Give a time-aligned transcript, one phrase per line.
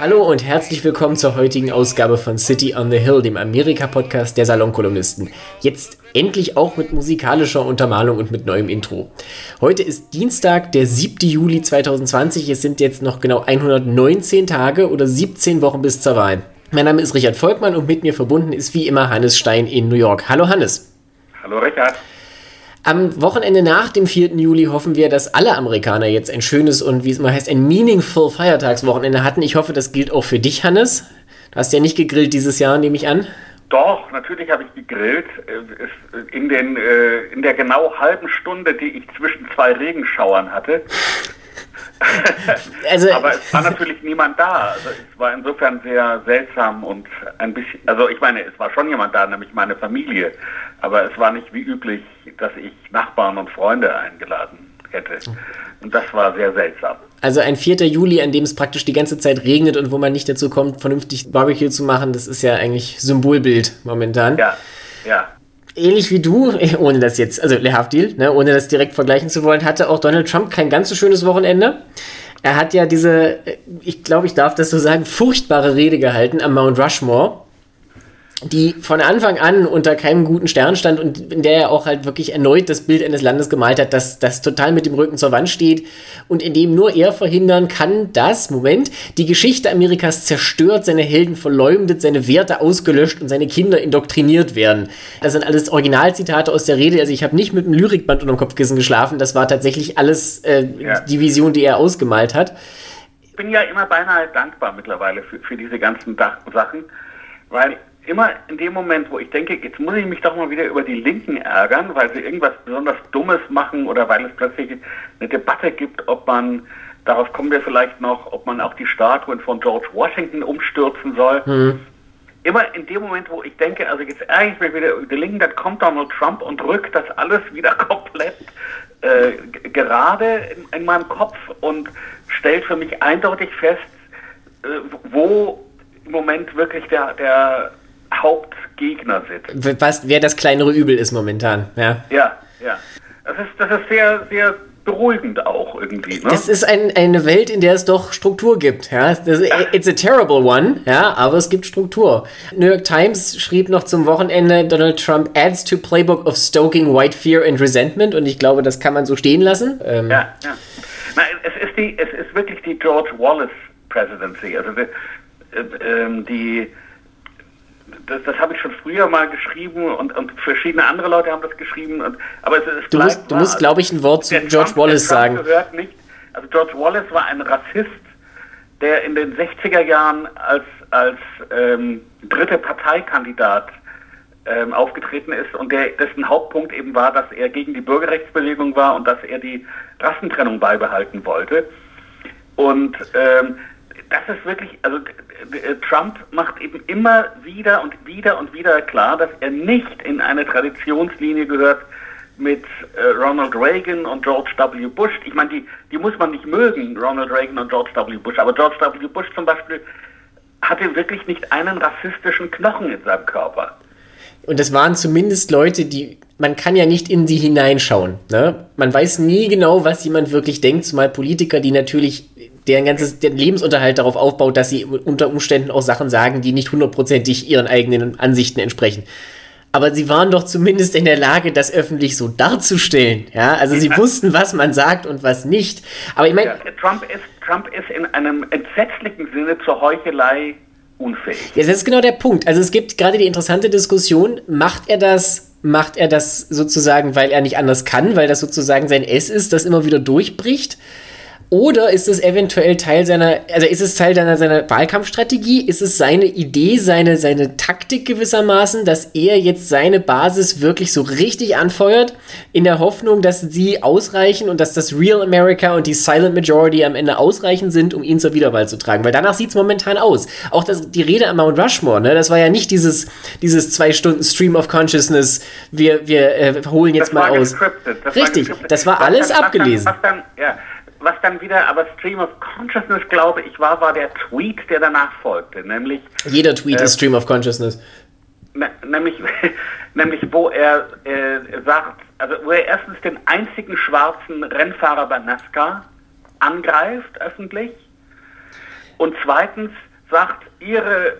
[0.00, 4.46] Hallo und herzlich willkommen zur heutigen Ausgabe von City on the Hill, dem Amerika-Podcast der
[4.46, 5.28] Salonkolumnisten.
[5.60, 9.10] Jetzt endlich auch mit musikalischer Untermalung und mit neuem Intro.
[9.60, 11.28] Heute ist Dienstag, der 7.
[11.28, 12.48] Juli 2020.
[12.48, 16.44] Es sind jetzt noch genau 119 Tage oder 17 Wochen bis zur Wahl.
[16.70, 19.90] Mein Name ist Richard Volkmann und mit mir verbunden ist wie immer Hannes Stein in
[19.90, 20.30] New York.
[20.30, 20.94] Hallo Hannes.
[21.42, 21.96] Hallo Richard.
[22.82, 24.28] Am Wochenende nach dem 4.
[24.36, 27.68] Juli hoffen wir, dass alle Amerikaner jetzt ein schönes und wie es mal heißt, ein
[27.68, 29.42] meaningful Feiertagswochenende hatten.
[29.42, 31.06] Ich hoffe, das gilt auch für dich, Hannes.
[31.50, 33.26] Du hast ja nicht gegrillt dieses Jahr, nehme ich an.
[33.68, 35.26] Doch, natürlich habe ich gegrillt.
[36.32, 40.82] In, den, äh, in der genau halben Stunde, die ich zwischen zwei Regenschauern hatte.
[42.90, 44.72] also, Aber es war natürlich niemand da.
[44.72, 47.06] Also es war insofern sehr seltsam und
[47.38, 50.32] ein bisschen, also ich meine, es war schon jemand da, nämlich meine Familie.
[50.80, 52.02] Aber es war nicht wie üblich,
[52.38, 55.18] dass ich Nachbarn und Freunde eingeladen hätte.
[55.82, 56.96] Und das war sehr seltsam.
[57.20, 57.86] Also ein 4.
[57.86, 60.80] Juli, an dem es praktisch die ganze Zeit regnet und wo man nicht dazu kommt,
[60.80, 64.38] vernünftig Barbecue zu machen, das ist ja eigentlich Symbolbild momentan.
[64.38, 64.56] Ja,
[65.06, 65.28] ja.
[65.76, 69.42] Ähnlich wie du, ohne das jetzt, also Le Havdil, ne, ohne das direkt vergleichen zu
[69.42, 71.82] wollen, hatte auch Donald Trump kein ganz so schönes Wochenende.
[72.42, 73.38] Er hat ja diese,
[73.82, 77.42] ich glaube, ich darf das so sagen, furchtbare Rede gehalten am Mount Rushmore
[78.42, 82.06] die von Anfang an unter keinem guten Stern stand und in der er auch halt
[82.06, 85.30] wirklich erneut das Bild eines Landes gemalt hat, das, das total mit dem Rücken zur
[85.30, 85.86] Wand steht
[86.26, 91.36] und in dem nur er verhindern kann, dass, Moment, die Geschichte Amerikas zerstört, seine Helden
[91.36, 94.88] verleumdet, seine Werte ausgelöscht und seine Kinder indoktriniert werden.
[95.20, 98.38] Das sind alles Originalzitate aus der Rede, also ich habe nicht mit einem Lyrikband unterm
[98.38, 101.00] Kopfkissen geschlafen, das war tatsächlich alles äh, ja.
[101.00, 102.56] die Vision, die er ausgemalt hat.
[103.20, 106.84] Ich bin ja immer beinahe dankbar mittlerweile für, für diese ganzen Sachen,
[107.50, 107.76] weil
[108.10, 110.82] immer in dem Moment, wo ich denke, jetzt muss ich mich doch mal wieder über
[110.82, 114.72] die Linken ärgern, weil sie irgendwas besonders Dummes machen oder weil es plötzlich
[115.20, 116.66] eine Debatte gibt, ob man,
[117.04, 121.42] darauf kommen wir vielleicht noch, ob man auch die Statuen von George Washington umstürzen soll.
[121.46, 121.80] Mhm.
[122.42, 125.16] Immer in dem Moment, wo ich denke, also jetzt ärgere ich mich wieder über die
[125.16, 128.36] Linken, dann kommt Donald Trump und rückt das alles wieder komplett
[129.02, 129.32] äh,
[129.68, 131.88] gerade in, in meinem Kopf und
[132.28, 133.80] stellt für mich eindeutig fest,
[134.64, 134.68] äh,
[135.10, 135.64] wo
[136.04, 137.72] im Moment wirklich der, der
[138.14, 139.80] Hauptgegner sind.
[139.80, 142.04] Was, wer das kleinere Übel ist momentan, ja.
[142.10, 142.78] Ja, ja.
[143.24, 144.54] Das ist, das ist sehr, sehr
[144.84, 146.16] beruhigend auch irgendwie.
[146.16, 146.30] Ne?
[146.30, 148.90] Das ist ein, eine Welt, in der es doch Struktur gibt.
[148.90, 149.14] Ja?
[149.14, 149.40] Das,
[149.72, 152.26] it's a terrible one, ja, aber es gibt Struktur.
[152.56, 157.16] New York Times schrieb noch zum Wochenende, Donald Trump adds to playbook of stoking white
[157.16, 159.80] fear and resentment und ich glaube, das kann man so stehen lassen.
[159.84, 160.56] Ähm, ja, ja.
[161.14, 163.50] Na, es, ist die, es ist wirklich die George Wallace
[163.90, 164.56] Presidency.
[164.56, 164.80] Also die,
[165.56, 166.68] äh, ähm, die
[168.10, 171.56] das, das habe ich schon früher mal geschrieben und, und verschiedene andere Leute haben das
[171.56, 172.00] geschrieben.
[172.00, 175.06] Und, aber es, es du musst, musst glaube ich, ein Wort zu George Trump, Wallace
[175.06, 175.36] sagen.
[175.36, 175.92] Gehört nicht.
[176.32, 177.88] Also George Wallace war ein Rassist,
[178.80, 181.18] der in den 60er Jahren als, als
[181.50, 183.68] ähm, dritte Parteikandidat
[184.46, 188.96] ähm, aufgetreten ist und der, dessen Hauptpunkt eben war, dass er gegen die Bürgerrechtsbewegung war
[188.96, 189.64] und dass er die
[190.00, 191.68] Rassentrennung beibehalten wollte.
[192.56, 193.58] Und ähm,
[194.10, 199.16] das ist wirklich, also äh, Trump macht eben immer wieder und wieder und wieder klar,
[199.16, 201.80] dass er nicht in eine Traditionslinie gehört
[202.36, 202.64] mit
[202.96, 204.86] äh, Ronald Reagan und George W.
[204.88, 205.12] Bush.
[205.24, 208.16] Ich meine, die, die muss man nicht mögen, Ronald Reagan und George W.
[208.16, 209.06] Bush, aber George W.
[209.06, 209.80] Bush zum Beispiel
[210.62, 213.76] hatte wirklich nicht einen rassistischen Knochen in seinem Körper.
[214.46, 218.16] Und das waren zumindest Leute, die, man kann ja nicht in sie hineinschauen.
[218.30, 218.66] Ne?
[218.76, 222.28] Man weiß nie genau, was jemand wirklich denkt, zumal Politiker, die natürlich
[222.70, 226.72] deren ganzes deren Lebensunterhalt darauf aufbaut, dass sie unter Umständen auch Sachen sagen, die nicht
[226.72, 229.04] hundertprozentig ihren eigenen Ansichten entsprechen.
[229.72, 233.26] Aber sie waren doch zumindest in der Lage, das öffentlich so darzustellen.
[233.32, 235.84] Ja, also sie wussten, was man sagt und was nicht.
[236.16, 240.54] Aber ich meine, ja, Trump ist Trump ist in einem entsetzlichen Sinne zur Heuchelei
[240.98, 241.38] unfähig.
[241.54, 242.46] Ja, das ist genau der Punkt.
[242.46, 247.30] Also es gibt gerade die interessante Diskussion, macht er das, macht er das sozusagen, weil
[247.30, 250.78] er nicht anders kann, weil das sozusagen sein S ist, das immer wieder durchbricht?
[251.52, 255.66] Oder ist es eventuell Teil seiner, also ist es Teil seiner, seiner Wahlkampfstrategie?
[255.66, 261.02] Ist es seine Idee, seine, seine Taktik gewissermaßen, dass er jetzt seine Basis wirklich so
[261.02, 262.14] richtig anfeuert,
[262.52, 266.84] in der Hoffnung, dass sie ausreichen und dass das Real America und die Silent Majority
[266.84, 269.04] am Ende ausreichend sind, um ihn zur Wiederwahl zu tragen?
[269.04, 270.28] Weil danach sieht es momentan aus.
[270.52, 273.08] Auch das, die Rede am Mount Rushmore, ne, das war ja nicht dieses,
[273.42, 275.40] dieses zwei Stunden Stream of Consciousness,
[275.72, 277.56] wir, wir äh, holen jetzt das mal aus.
[278.04, 279.86] Das richtig, war das war alles abgelesen.
[279.86, 280.56] Was dann, ja
[281.00, 285.12] was dann wieder, aber Stream of Consciousness, glaube ich, war, war der Tweet, der danach
[285.22, 286.00] folgte, nämlich...
[286.26, 287.82] Jeder Tweet äh, ist Stream of Consciousness.
[288.54, 289.14] Ne, nämlich,
[289.94, 295.84] nämlich, wo er äh, sagt, also wo er erstens den einzigen schwarzen Rennfahrer bei NASCAR
[296.40, 297.72] angreift, öffentlich,
[298.98, 299.70] und zweitens,
[300.10, 301.16] sagt, ihre,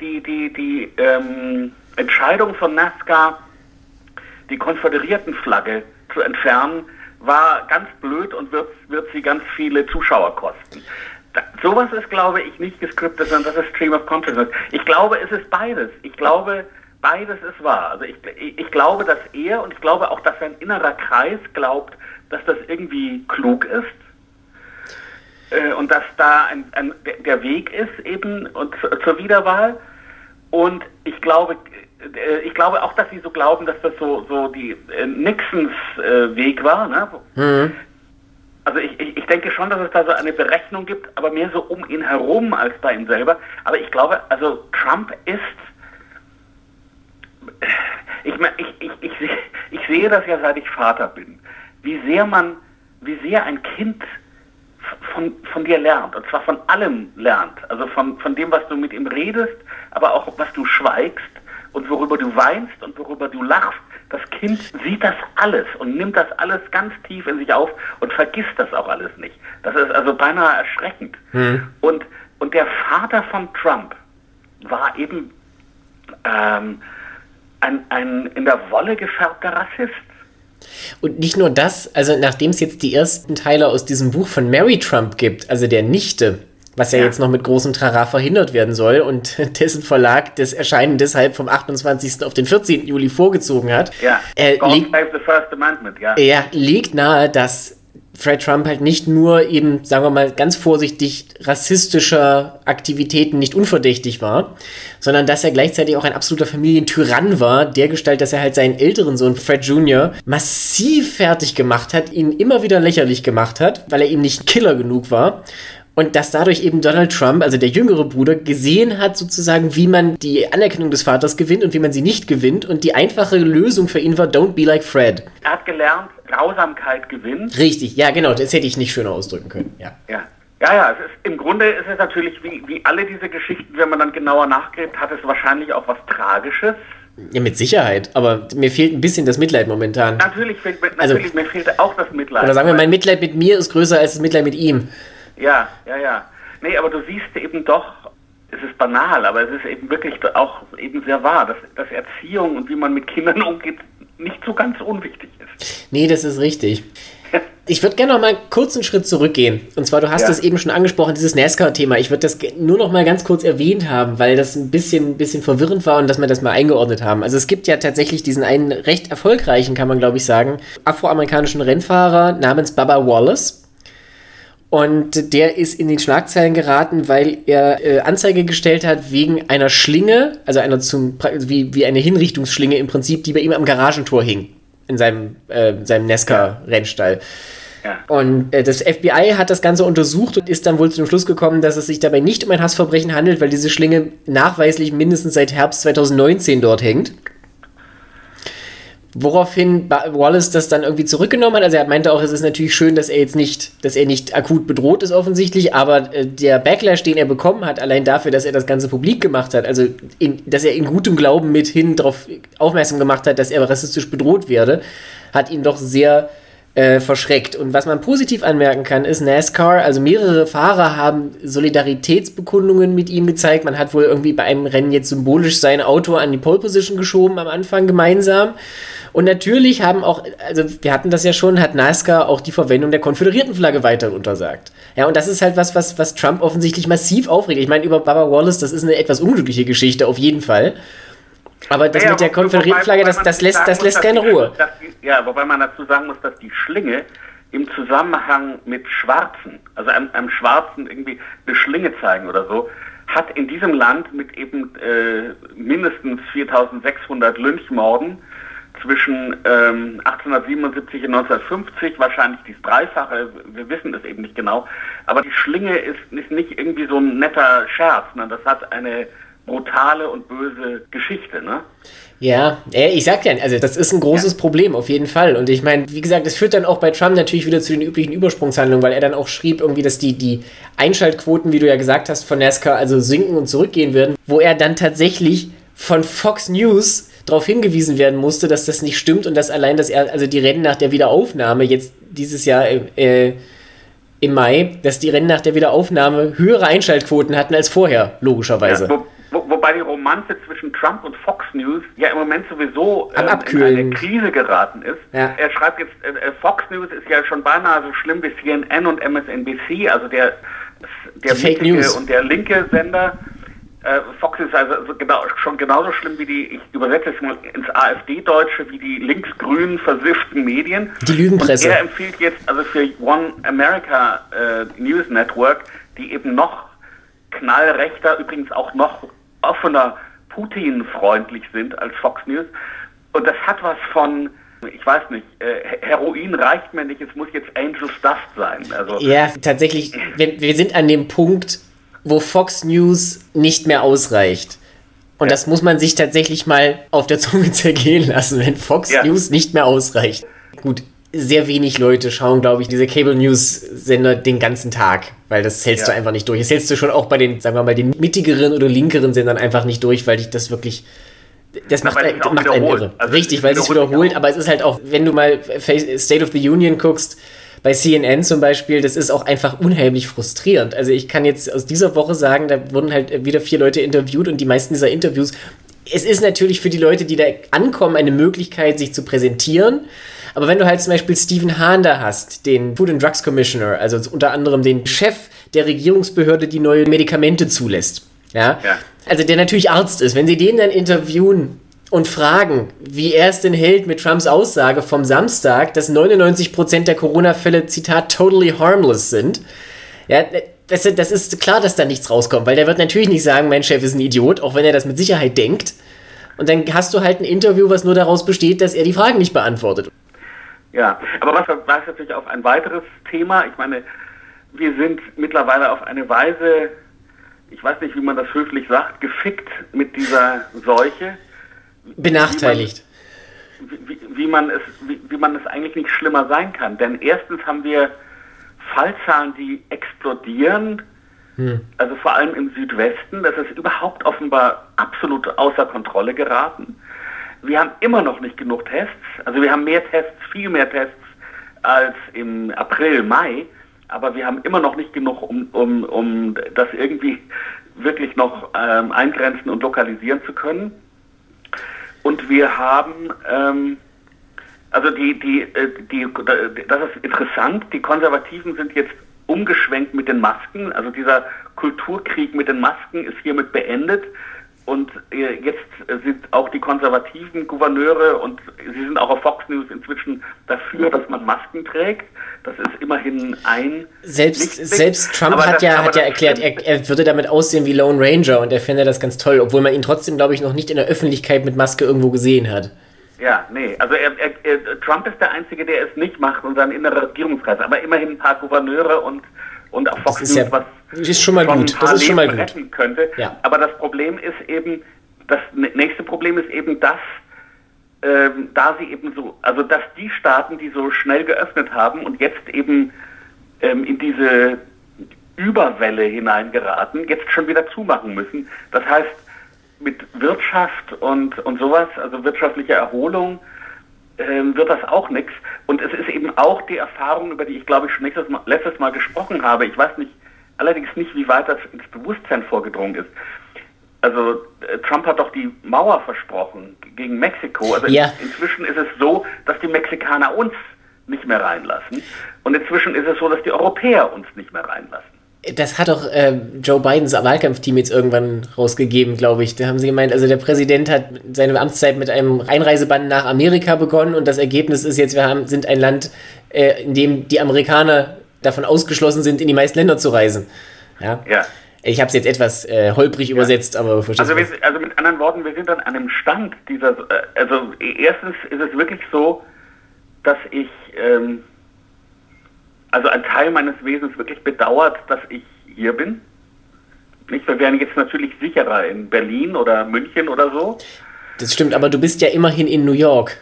[0.00, 3.40] die, die, die ähm, Entscheidung von NASCAR,
[4.50, 5.82] die Konföderiertenflagge
[6.12, 6.84] zu entfernen,
[7.26, 10.82] war ganz blöd und wird, wird sie ganz viele Zuschauer kosten.
[11.32, 14.48] Da, sowas ist, glaube ich, nicht geskriptet, sondern das ist Stream of Consciousness.
[14.70, 15.90] Ich glaube, es ist beides.
[16.02, 16.64] Ich glaube,
[17.00, 17.90] beides ist wahr.
[17.90, 21.38] Also ich, ich, ich glaube, dass er und ich glaube auch, dass sein innerer Kreis
[21.52, 21.96] glaubt,
[22.30, 23.84] dass das irgendwie klug ist
[25.50, 26.94] äh, und dass da ein, ein,
[27.24, 28.74] der Weg ist eben und
[29.04, 29.78] zur Wiederwahl.
[30.50, 31.56] Und ich glaube,
[32.44, 36.34] ich glaube auch, dass sie so glauben, dass das so, so die äh, Nixons äh,
[36.36, 36.88] Weg war.
[36.88, 37.08] Ne?
[37.34, 37.72] Mhm.
[38.64, 41.50] Also ich, ich, ich denke schon, dass es da so eine Berechnung gibt, aber mehr
[41.52, 43.38] so um ihn herum als bei ihm selber.
[43.64, 45.38] Aber ich glaube, also Trump ist,
[48.24, 49.30] ich, ich, ich, ich,
[49.70, 51.38] ich sehe das ja, seit ich Vater bin,
[51.82, 52.56] wie sehr man,
[53.02, 54.02] wie sehr ein Kind
[55.12, 56.16] von, von dir lernt.
[56.16, 57.58] Und zwar von allem lernt.
[57.70, 59.56] Also von, von dem, was du mit ihm redest,
[59.90, 61.22] aber auch was du schweigst
[61.74, 63.78] und worüber du weinst und worüber du lachst.
[64.10, 68.12] Das Kind sieht das alles und nimmt das alles ganz tief in sich auf und
[68.12, 69.34] vergisst das auch alles nicht.
[69.62, 71.16] Das ist also beinahe erschreckend.
[71.32, 71.66] Hm.
[71.80, 72.04] Und,
[72.38, 73.94] und der Vater von Trump
[74.62, 75.30] war eben
[76.24, 76.80] ähm,
[77.60, 79.94] ein, ein in der Wolle gefärbter Rassist.
[81.00, 84.48] Und nicht nur das, also nachdem es jetzt die ersten Teile aus diesem Buch von
[84.48, 86.38] Mary Trump gibt, also der Nichte,
[86.76, 90.52] was ja, ja, jetzt noch mit großem Trara verhindert werden soll und dessen Verlag das
[90.52, 92.24] Erscheinen deshalb vom 28.
[92.24, 92.86] auf den 14.
[92.86, 93.92] Juli vorgezogen hat.
[94.02, 94.92] Ja, äh, legt,
[96.00, 96.14] ja.
[96.16, 97.76] Er legt nahe, dass
[98.16, 104.22] Fred Trump halt nicht nur eben, sagen wir mal ganz vorsichtig, rassistischer Aktivitäten nicht unverdächtig
[104.22, 104.56] war,
[105.00, 108.78] sondern dass er gleichzeitig auch ein absoluter Familientyrann war, der Gestalt, dass er halt seinen
[108.78, 110.12] älteren Sohn Fred Jr.
[110.24, 114.76] massiv fertig gemacht hat, ihn immer wieder lächerlich gemacht hat, weil er ihm nicht Killer
[114.76, 115.42] genug war
[115.94, 120.18] und dass dadurch eben Donald Trump, also der jüngere Bruder, gesehen hat sozusagen, wie man
[120.18, 122.64] die Anerkennung des Vaters gewinnt und wie man sie nicht gewinnt.
[122.64, 125.22] Und die einfache Lösung für ihn war, don't be like Fred.
[125.42, 127.56] Er hat gelernt, Grausamkeit gewinnt.
[127.58, 129.74] Richtig, ja genau, das hätte ich nicht schöner ausdrücken können.
[129.78, 130.24] Ja, ja.
[130.60, 133.98] Ja, ja, ist, im Grunde ist es natürlich, wie, wie alle diese Geschichten, wenn man
[133.98, 136.74] dann genauer nachgräbt, hat es wahrscheinlich auch was Tragisches.
[137.32, 138.10] Ja, mit Sicherheit.
[138.14, 140.16] Aber mir fehlt ein bisschen das Mitleid momentan.
[140.16, 142.44] Natürlich, fehlt, also, natürlich mir fehlt auch das Mitleid.
[142.44, 144.88] Oder sagen wir, mein Mitleid mit mir ist größer als das Mitleid mit ihm.
[145.36, 146.24] Ja, ja, ja.
[146.60, 147.84] Nee, aber du siehst eben doch,
[148.50, 152.56] es ist banal, aber es ist eben wirklich auch eben sehr wahr, dass, dass Erziehung
[152.56, 153.78] und wie man mit Kindern umgeht
[154.18, 155.88] nicht so ganz unwichtig ist.
[155.90, 156.84] Nee, das ist richtig.
[157.66, 159.62] Ich würde gerne noch mal kurz einen Schritt zurückgehen.
[159.74, 160.28] Und zwar, du hast ja.
[160.28, 161.96] das eben schon angesprochen, dieses NASCAR-Thema.
[161.96, 165.42] Ich würde das nur noch mal ganz kurz erwähnt haben, weil das ein bisschen, bisschen
[165.42, 167.22] verwirrend war und dass wir das mal eingeordnet haben.
[167.22, 171.62] Also es gibt ja tatsächlich diesen einen recht erfolgreichen, kann man glaube ich sagen, afroamerikanischen
[171.62, 173.63] Rennfahrer namens Baba Wallace.
[174.74, 179.68] Und der ist in den Schlagzeilen geraten, weil er äh, Anzeige gestellt hat wegen einer
[179.68, 184.24] Schlinge, also einer zum, wie, wie eine Hinrichtungsschlinge im Prinzip, die bei ihm am Garagentor
[184.24, 184.48] hing.
[184.88, 187.20] In seinem, äh, seinem Nesca-Rennstall.
[187.84, 187.98] Ja.
[188.08, 191.60] Und äh, das FBI hat das Ganze untersucht und ist dann wohl zum Schluss gekommen,
[191.60, 195.52] dass es sich dabei nicht um ein Hassverbrechen handelt, weil diese Schlinge nachweislich mindestens seit
[195.52, 197.12] Herbst 2019 dort hängt.
[199.16, 201.62] Woraufhin Wallace das dann irgendwie zurückgenommen hat.
[201.62, 204.34] Also er meinte auch, es ist natürlich schön, dass er jetzt nicht, dass er nicht
[204.36, 208.44] akut bedroht ist offensichtlich, aber äh, der Backlash, den er bekommen hat, allein dafür, dass
[208.44, 209.86] er das Ganze publik gemacht hat, also
[210.18, 212.26] in, dass er in gutem Glauben mithin darauf
[212.58, 214.82] aufmerksam gemacht hat, dass er rassistisch bedroht werde,
[215.32, 216.28] hat ihn doch sehr
[216.74, 217.54] äh, verschreckt.
[217.54, 223.26] Und was man positiv anmerken kann, ist NASCAR, also mehrere Fahrer haben Solidaritätsbekundungen mit ihm
[223.26, 223.64] gezeigt.
[223.64, 226.98] Man hat wohl irgendwie bei einem Rennen jetzt symbolisch sein Auto an die Pole Position
[226.98, 228.54] geschoben am Anfang gemeinsam.
[229.14, 232.90] Und natürlich haben auch, also wir hatten das ja schon, hat NASCAR auch die Verwendung
[232.90, 234.72] der Konföderiertenflagge weiter untersagt.
[234.96, 237.60] Ja, und das ist halt was, was, was Trump offensichtlich massiv aufregt.
[237.60, 240.74] Ich meine, über Baba Wallace, das ist eine etwas unglückliche Geschichte, auf jeden Fall.
[241.68, 244.52] Aber das ja, mit der Konföderiertenflagge, das, das lässt, das lässt keine Ruhe.
[244.58, 244.70] Dass,
[245.02, 247.04] ja, wobei man dazu sagen muss, dass die Schlinge
[247.52, 252.68] im Zusammenhang mit Schwarzen, also einem, einem Schwarzen irgendwie eine Schlinge zeigen oder so,
[253.06, 258.18] hat in diesem Land mit eben äh, mindestens 4600 Lynchmorden
[258.84, 264.66] zwischen ähm, 1877 und 1950, wahrscheinlich dies Dreifache, wir wissen es eben nicht genau,
[265.06, 268.28] aber die Schlinge ist, ist nicht irgendwie so ein netter Scherz, ne?
[268.28, 269.06] das hat eine
[269.46, 271.60] brutale und böse Geschichte, ne?
[272.20, 274.38] Ja, ich sag ja, also das ist ein großes ja.
[274.38, 275.36] Problem auf jeden Fall.
[275.36, 277.82] Und ich meine, wie gesagt, es führt dann auch bei Trump natürlich wieder zu den
[277.82, 280.42] üblichen Übersprungshandlungen, weil er dann auch schrieb irgendwie, dass die, die
[280.78, 284.54] Einschaltquoten, wie du ja gesagt hast, von NASCAR also sinken und zurückgehen würden, wo er
[284.54, 289.50] dann tatsächlich von Fox News darauf hingewiesen werden musste, dass das nicht stimmt und dass
[289.50, 293.34] allein, dass er, also die Rennen nach der Wiederaufnahme jetzt dieses Jahr äh,
[294.20, 298.84] im Mai, dass die Rennen nach der Wiederaufnahme höhere Einschaltquoten hatten als vorher, logischerweise.
[298.84, 303.10] Ja, wo, wo, wobei die Romanze zwischen Trump und Fox News ja im Moment sowieso
[303.16, 304.98] ähm, in eine Krise geraten ist.
[305.12, 305.34] Ja.
[305.36, 308.86] Er schreibt jetzt, äh, äh, Fox News ist ja schon beinahe so schlimm wie CNN
[308.86, 310.34] und MSNBC, also der,
[311.16, 311.96] der Fake News.
[311.96, 313.18] und der linke Sender.
[313.84, 317.36] Äh, Fox ist also so genau, schon genauso schlimm wie die, ich übersetze es mal
[317.52, 320.90] ins AfD-Deutsche, wie die linksgrünen versifften Medien.
[321.02, 321.68] Die Lügenpresse.
[321.68, 325.64] Und er empfiehlt jetzt also für One America äh, News Network,
[325.98, 326.64] die eben noch
[327.32, 329.06] knallrechter, übrigens auch noch
[329.42, 329.98] offener
[330.30, 332.46] Putin-freundlich sind als Fox News.
[333.12, 334.30] Und das hat was von,
[334.72, 338.64] ich weiß nicht, äh, Heroin reicht mir nicht, es muss jetzt Angel Dust sein.
[338.72, 341.60] Also Ja, tatsächlich, wir, wir sind an dem Punkt,
[342.04, 344.58] wo Fox News nicht mehr ausreicht.
[345.18, 349.04] Und das muss man sich tatsächlich mal auf der Zunge zergehen lassen, wenn Fox Ja.
[349.04, 350.26] News nicht mehr ausreicht.
[350.62, 350.82] Gut,
[351.12, 355.64] sehr wenig Leute schauen, glaube ich, diese Cable News Sender den ganzen Tag, weil das
[355.64, 355.92] hältst Ja.
[355.94, 356.40] du einfach nicht durch.
[356.40, 359.36] Das hältst du schon auch bei den, sagen wir mal, den mittigeren oder linkeren Sendern
[359.36, 360.84] einfach nicht durch, weil dich das wirklich
[361.68, 362.92] das macht, ein, macht einen irre.
[362.98, 365.38] Also Richtig, weil es sich wiederholt aber es ist halt auch, wenn du mal
[365.98, 367.16] State of the Union guckst,
[367.64, 370.74] bei CNN zum Beispiel, das ist auch einfach unheimlich frustrierend.
[370.74, 374.28] Also ich kann jetzt aus dieser Woche sagen, da wurden halt wieder vier Leute interviewt
[374.28, 375.32] und die meisten dieser Interviews,
[375.90, 379.80] es ist natürlich für die Leute, die da ankommen, eine Möglichkeit, sich zu präsentieren.
[380.34, 383.78] Aber wenn du halt zum Beispiel Stephen Hahn da hast, den Food and Drugs Commissioner,
[383.78, 385.14] also unter anderem den Chef
[385.54, 388.02] der Regierungsbehörde, die neue Medikamente zulässt,
[388.34, 388.78] ja, Ja.
[389.06, 391.60] also der natürlich Arzt ist, wenn sie den dann interviewen
[391.94, 396.96] und fragen, wie er es denn hält mit Trumps Aussage vom Samstag, dass 99% der
[396.96, 399.42] Corona-Fälle, Zitat, totally harmless sind,
[400.08, 400.24] ja,
[400.66, 403.62] das, das ist klar, dass da nichts rauskommt, weil der wird natürlich nicht sagen, mein
[403.62, 405.72] Chef ist ein Idiot, auch wenn er das mit Sicherheit denkt.
[406.36, 409.18] Und dann hast du halt ein Interview, was nur daraus besteht, dass er die Fragen
[409.18, 409.88] nicht beantwortet.
[410.72, 413.46] Ja, aber was weist natürlich auf ein weiteres Thema.
[413.46, 413.84] Ich meine,
[414.52, 416.70] wir sind mittlerweile auf eine Weise,
[417.50, 421.16] ich weiß nicht, wie man das höflich sagt, gefickt mit dieser Seuche,
[421.96, 422.84] Benachteiligt.
[423.60, 426.76] wie, wie, wie, man es, wie, wie man es eigentlich nicht schlimmer sein kann.
[426.78, 427.90] Denn erstens haben wir
[428.74, 430.82] Fallzahlen, die explodieren,
[431.78, 433.22] also vor allem im Südwesten.
[433.22, 436.76] Das ist überhaupt offenbar absolut außer Kontrolle geraten.
[437.42, 438.94] Wir haben immer noch nicht genug Tests.
[439.24, 440.94] Also wir haben mehr Tests, viel mehr Tests
[441.62, 443.46] als im April, Mai.
[443.88, 447.18] Aber wir haben immer noch nicht genug, um, um, um das irgendwie
[447.76, 450.72] wirklich noch ähm, eingrenzen und lokalisieren zu können.
[452.04, 453.78] Und wir haben, ähm,
[454.70, 456.06] also die, die, äh, die,
[456.68, 458.92] das ist interessant, die Konservativen sind jetzt
[459.26, 460.70] umgeschwenkt mit den Masken.
[460.74, 461.24] Also dieser
[461.56, 464.04] Kulturkrieg mit den Masken ist hiermit beendet.
[464.66, 465.58] Und äh, jetzt
[466.04, 468.40] sind auch die konservativen Gouverneure und
[468.74, 472.04] sie sind auch auf Fox News inzwischen dafür, dass man Masken trägt.
[472.44, 473.86] Das ist immerhin ein.
[474.02, 474.66] Selbst, Lichtblick.
[474.66, 477.74] selbst Trump Aber hat das- ja, hat ja erklärt, er, er würde damit aussehen wie
[477.74, 480.54] Lone Ranger und er fände das ganz toll, obwohl man ihn trotzdem, glaube ich, noch
[480.54, 482.70] nicht in der Öffentlichkeit mit Maske irgendwo gesehen hat.
[483.20, 486.56] Ja, nee, also er, er, er, Trump ist der Einzige, der es nicht macht und
[486.56, 489.22] sein innerer Regierungskreis, aber immerhin ein paar Gouverneure und,
[489.74, 490.64] und auch Fox News, ja- was
[491.08, 492.38] ist schon mal gut, das ist schon mal gut.
[492.38, 493.10] retten könnte.
[493.16, 493.36] Ja.
[493.42, 494.82] Aber das Problem ist eben,
[495.26, 496.98] das nächste Problem ist eben, dass
[498.02, 502.20] ähm, da sie eben so, also dass die Staaten, die so schnell geöffnet haben und
[502.20, 502.92] jetzt eben
[503.62, 504.58] ähm, in diese
[505.36, 508.48] Überwelle hineingeraten, jetzt schon wieder zumachen müssen.
[508.72, 509.08] Das heißt,
[509.80, 513.40] mit Wirtschaft und, und sowas, also wirtschaftliche Erholung,
[514.18, 515.32] ähm, wird das auch nichts.
[515.66, 518.40] Und es ist eben auch die Erfahrung, über die ich glaube ich schon letztes Mal,
[518.46, 519.66] letztes Mal gesprochen habe.
[519.66, 520.10] Ich weiß nicht,
[520.58, 523.08] allerdings nicht, wie weit das ins Bewusstsein vorgedrungen ist.
[524.02, 527.74] Also äh, Trump hat doch die Mauer versprochen gegen Mexiko.
[527.74, 528.06] Also Ja.
[528.20, 530.52] in, inzwischen ist es so, dass die Mexikaner uns
[531.06, 532.02] nicht mehr reinlassen.
[532.44, 535.13] Und inzwischen ist es so, dass die Europäer uns nicht mehr reinlassen.
[535.56, 539.56] Das hat auch äh, Joe Bidens Wahlkampfteam jetzt irgendwann rausgegeben, glaube ich.
[539.56, 543.76] Da haben sie gemeint, also der Präsident hat seine Amtszeit mit einem Einreisebann nach Amerika
[543.76, 546.10] begonnen und das Ergebnis ist jetzt, wir haben, sind ein Land,
[546.48, 550.46] äh, in dem die Amerikaner davon ausgeschlossen sind, in die meisten Länder zu reisen.
[551.00, 551.22] Ja.
[551.28, 551.44] Ja.
[551.86, 555.44] Ich habe es jetzt etwas äh, holprig übersetzt, aber Also, wir, also mit anderen Worten,
[555.44, 559.42] wir sind an einem Stand dieser, äh, also erstens ist es wirklich so,
[560.22, 561.40] dass ich, ähm,
[562.94, 565.42] also ein Teil meines Wesens wirklich bedauert, dass ich
[565.74, 566.20] hier bin.
[567.30, 570.78] Nicht, wir wären jetzt natürlich sicherer in Berlin oder München oder so.
[571.38, 573.36] Das stimmt, aber du bist ja immerhin in New York.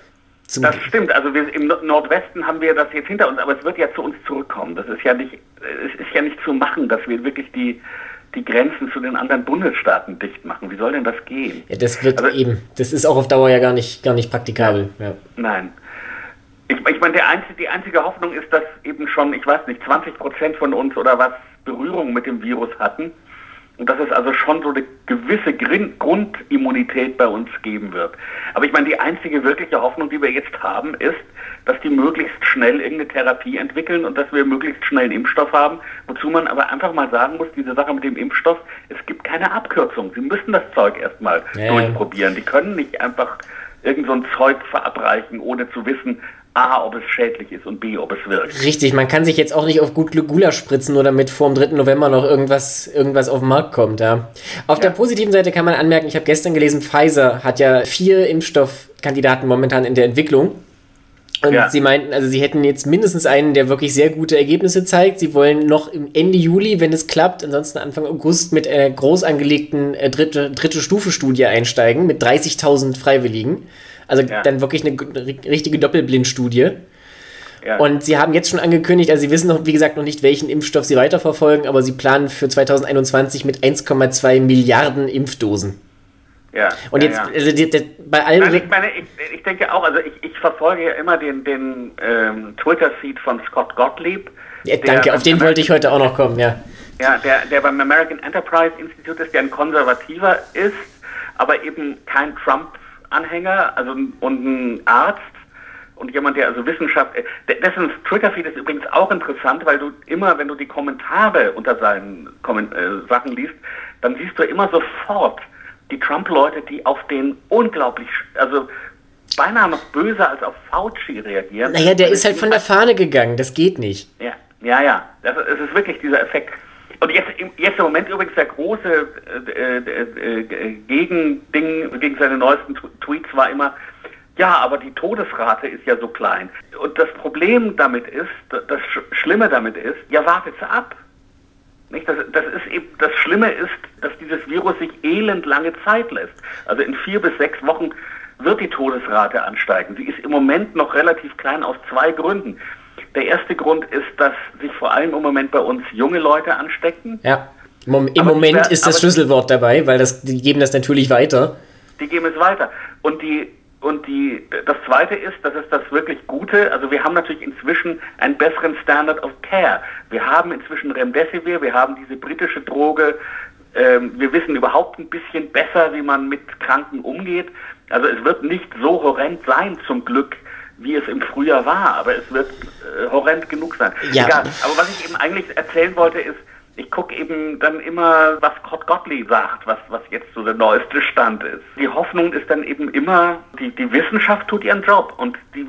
[0.61, 3.65] Das stimmt, also wir, im No- Nordwesten haben wir das jetzt hinter uns, aber es
[3.65, 4.77] wird ja zu uns zurückkommen.
[4.77, 7.81] Das ist ja nicht, es ist ja nicht zu machen, dass wir wirklich die,
[8.35, 10.71] die Grenzen zu den anderen Bundesstaaten dicht machen.
[10.71, 11.63] Wie soll denn das gehen?
[11.69, 14.31] ja, das wird Also- eben, das ist auch auf Dauer ja gar nicht, gar nicht
[14.31, 14.91] praktikabel.
[14.99, 15.15] Ja.
[15.37, 15.73] Nein.
[16.73, 20.19] Ich, ich meine, einzige, die einzige Hoffnung ist, dass eben schon, ich weiß nicht, 20
[20.19, 21.33] Prozent von uns oder was
[21.65, 23.13] Berührung mit dem Virus hatten
[23.77, 28.15] und dass es also schon so eine gewisse Grundimmunität bei uns geben wird.
[28.55, 31.19] Aber ich meine, die einzige wirkliche Hoffnung, die wir jetzt haben, ist,
[31.67, 35.79] dass die möglichst schnell irgendeine Therapie entwickeln und dass wir möglichst schnell einen Impfstoff haben.
[36.07, 39.51] Wozu man aber einfach mal sagen muss, diese Sache mit dem Impfstoff, es gibt keine
[39.51, 40.11] Abkürzung.
[40.15, 41.69] Sie müssen das Zeug erstmal ja.
[41.69, 42.35] durchprobieren.
[42.35, 43.39] Die können nicht einfach
[43.83, 46.21] irgend so ein Zeug verabreichen, ohne zu wissen,
[46.55, 48.63] A, ob es schädlich ist und B, ob es wirkt.
[48.63, 51.49] Richtig, man kann sich jetzt auch nicht auf gut Glück Gula spritzen oder mit vor
[51.49, 51.67] dem 3.
[51.69, 54.01] November noch irgendwas, irgendwas auf den Markt kommt.
[54.01, 54.29] Ja.
[54.67, 54.83] Auf ja.
[54.83, 59.49] der positiven Seite kann man anmerken, ich habe gestern gelesen, Pfizer hat ja vier Impfstoffkandidaten
[59.49, 60.57] momentan in der Entwicklung.
[61.45, 61.71] Und ja.
[61.71, 65.19] sie meinten, also sie hätten jetzt mindestens einen, der wirklich sehr gute Ergebnisse zeigt.
[65.19, 69.25] Sie wollen noch im Ende Juli, wenn es klappt, ansonsten Anfang August mit einer groß
[69.25, 73.67] angelegten äh, dritte, dritte Stufe-Studie einsteigen mit 30.000 Freiwilligen.
[74.13, 74.43] Also ja.
[74.43, 74.95] dann wirklich eine,
[75.47, 76.73] richtige Doppelblindstudie.
[77.65, 77.79] Ja.
[77.79, 80.51] Und sie haben jetzt schon angekündigt, also sie wissen noch, wie gesagt, noch nicht, welchen
[80.51, 85.81] Impfstoff sie weiterverfolgen, aber sie planen für 2021 mit 1,2 Milliarden Impfdosen.
[86.53, 86.69] Ja.
[86.91, 88.41] Und ja, jetzt, also die, die, bei allen.
[88.41, 91.93] Nein, ich, meine, ich, ich, denke auch, also ich, ich verfolge ja immer den, den
[92.03, 94.31] ähm, Twitter-Feed von Scott Gottlieb.
[94.65, 96.63] Ja, danke, auf den wollte ich heute auch noch kommen, ja.
[97.01, 100.75] Ja, der, der beim American Enterprise Institute ist, der ein Konservativer ist,
[101.39, 102.35] aber eben kein
[103.13, 105.21] Trump-Anhänger, also und ein Arzt
[105.97, 110.37] und jemand, der also Wissenschaft, äh, dessen Twitter-Feed ist übrigens auch interessant, weil du immer,
[110.39, 113.55] wenn du die Kommentare unter seinen Komment äh, Sachen liest,
[114.01, 115.41] dann siehst du immer sofort
[115.91, 118.69] die Trump-Leute, die auf den unglaublich, also
[119.37, 121.73] beinahe noch böser als auf Fauci reagieren.
[121.73, 124.09] Naja, der ist halt von der Fahne gegangen, das geht nicht.
[124.21, 126.53] Ja, ja, ja, das, das ist wirklich dieser Effekt.
[127.03, 129.09] Und jetzt, jetzt im Moment übrigens der große
[129.57, 130.43] äh, äh, äh,
[130.87, 133.75] Gegending gegen seine neuesten Tweets war immer,
[134.39, 136.49] ja, aber die Todesrate ist ja so klein.
[136.81, 140.95] Und das Problem damit ist, das Schlimme damit ist, ja, wartet ab.
[141.91, 142.09] Nicht?
[142.09, 143.69] Das, das, ist eben, das Schlimme ist,
[144.01, 146.35] dass dieses Virus sich elend lange Zeit lässt.
[146.67, 147.91] Also in vier bis sechs Wochen
[148.39, 149.97] wird die Todesrate ansteigen.
[149.97, 152.61] Sie ist im Moment noch relativ klein aus zwei Gründen.
[153.15, 157.21] Der erste Grund ist, dass sich vor allem im Moment bei uns junge Leute anstecken.
[157.23, 157.49] Ja,
[157.87, 161.57] im, im Moment wär, ist das Schlüsselwort dabei, weil das, die geben das natürlich weiter.
[162.01, 162.71] Die geben es weiter.
[163.03, 163.51] Und die
[163.83, 168.01] und die, das Zweite ist, das ist das wirklich Gute, also wir haben natürlich inzwischen
[168.19, 169.81] einen besseren Standard of Care.
[170.09, 173.19] Wir haben inzwischen Remdesivir, wir haben diese britische Droge,
[173.75, 177.49] ähm, wir wissen überhaupt ein bisschen besser, wie man mit Kranken umgeht.
[177.91, 180.37] Also es wird nicht so horrend sein, zum Glück,
[180.83, 183.93] wie es im Frühjahr war, aber es wird äh, horrend genug sein.
[184.13, 184.27] Ja.
[184.27, 184.41] Egal.
[184.65, 186.37] Aber was ich eben eigentlich erzählen wollte, ist,
[186.77, 191.03] ich gucke eben dann immer, was Scott Gottlieb sagt, was, was jetzt so der neueste
[191.03, 191.63] Stand ist.
[191.79, 195.67] Die Hoffnung ist dann eben immer, die, die Wissenschaft tut ihren Job und die,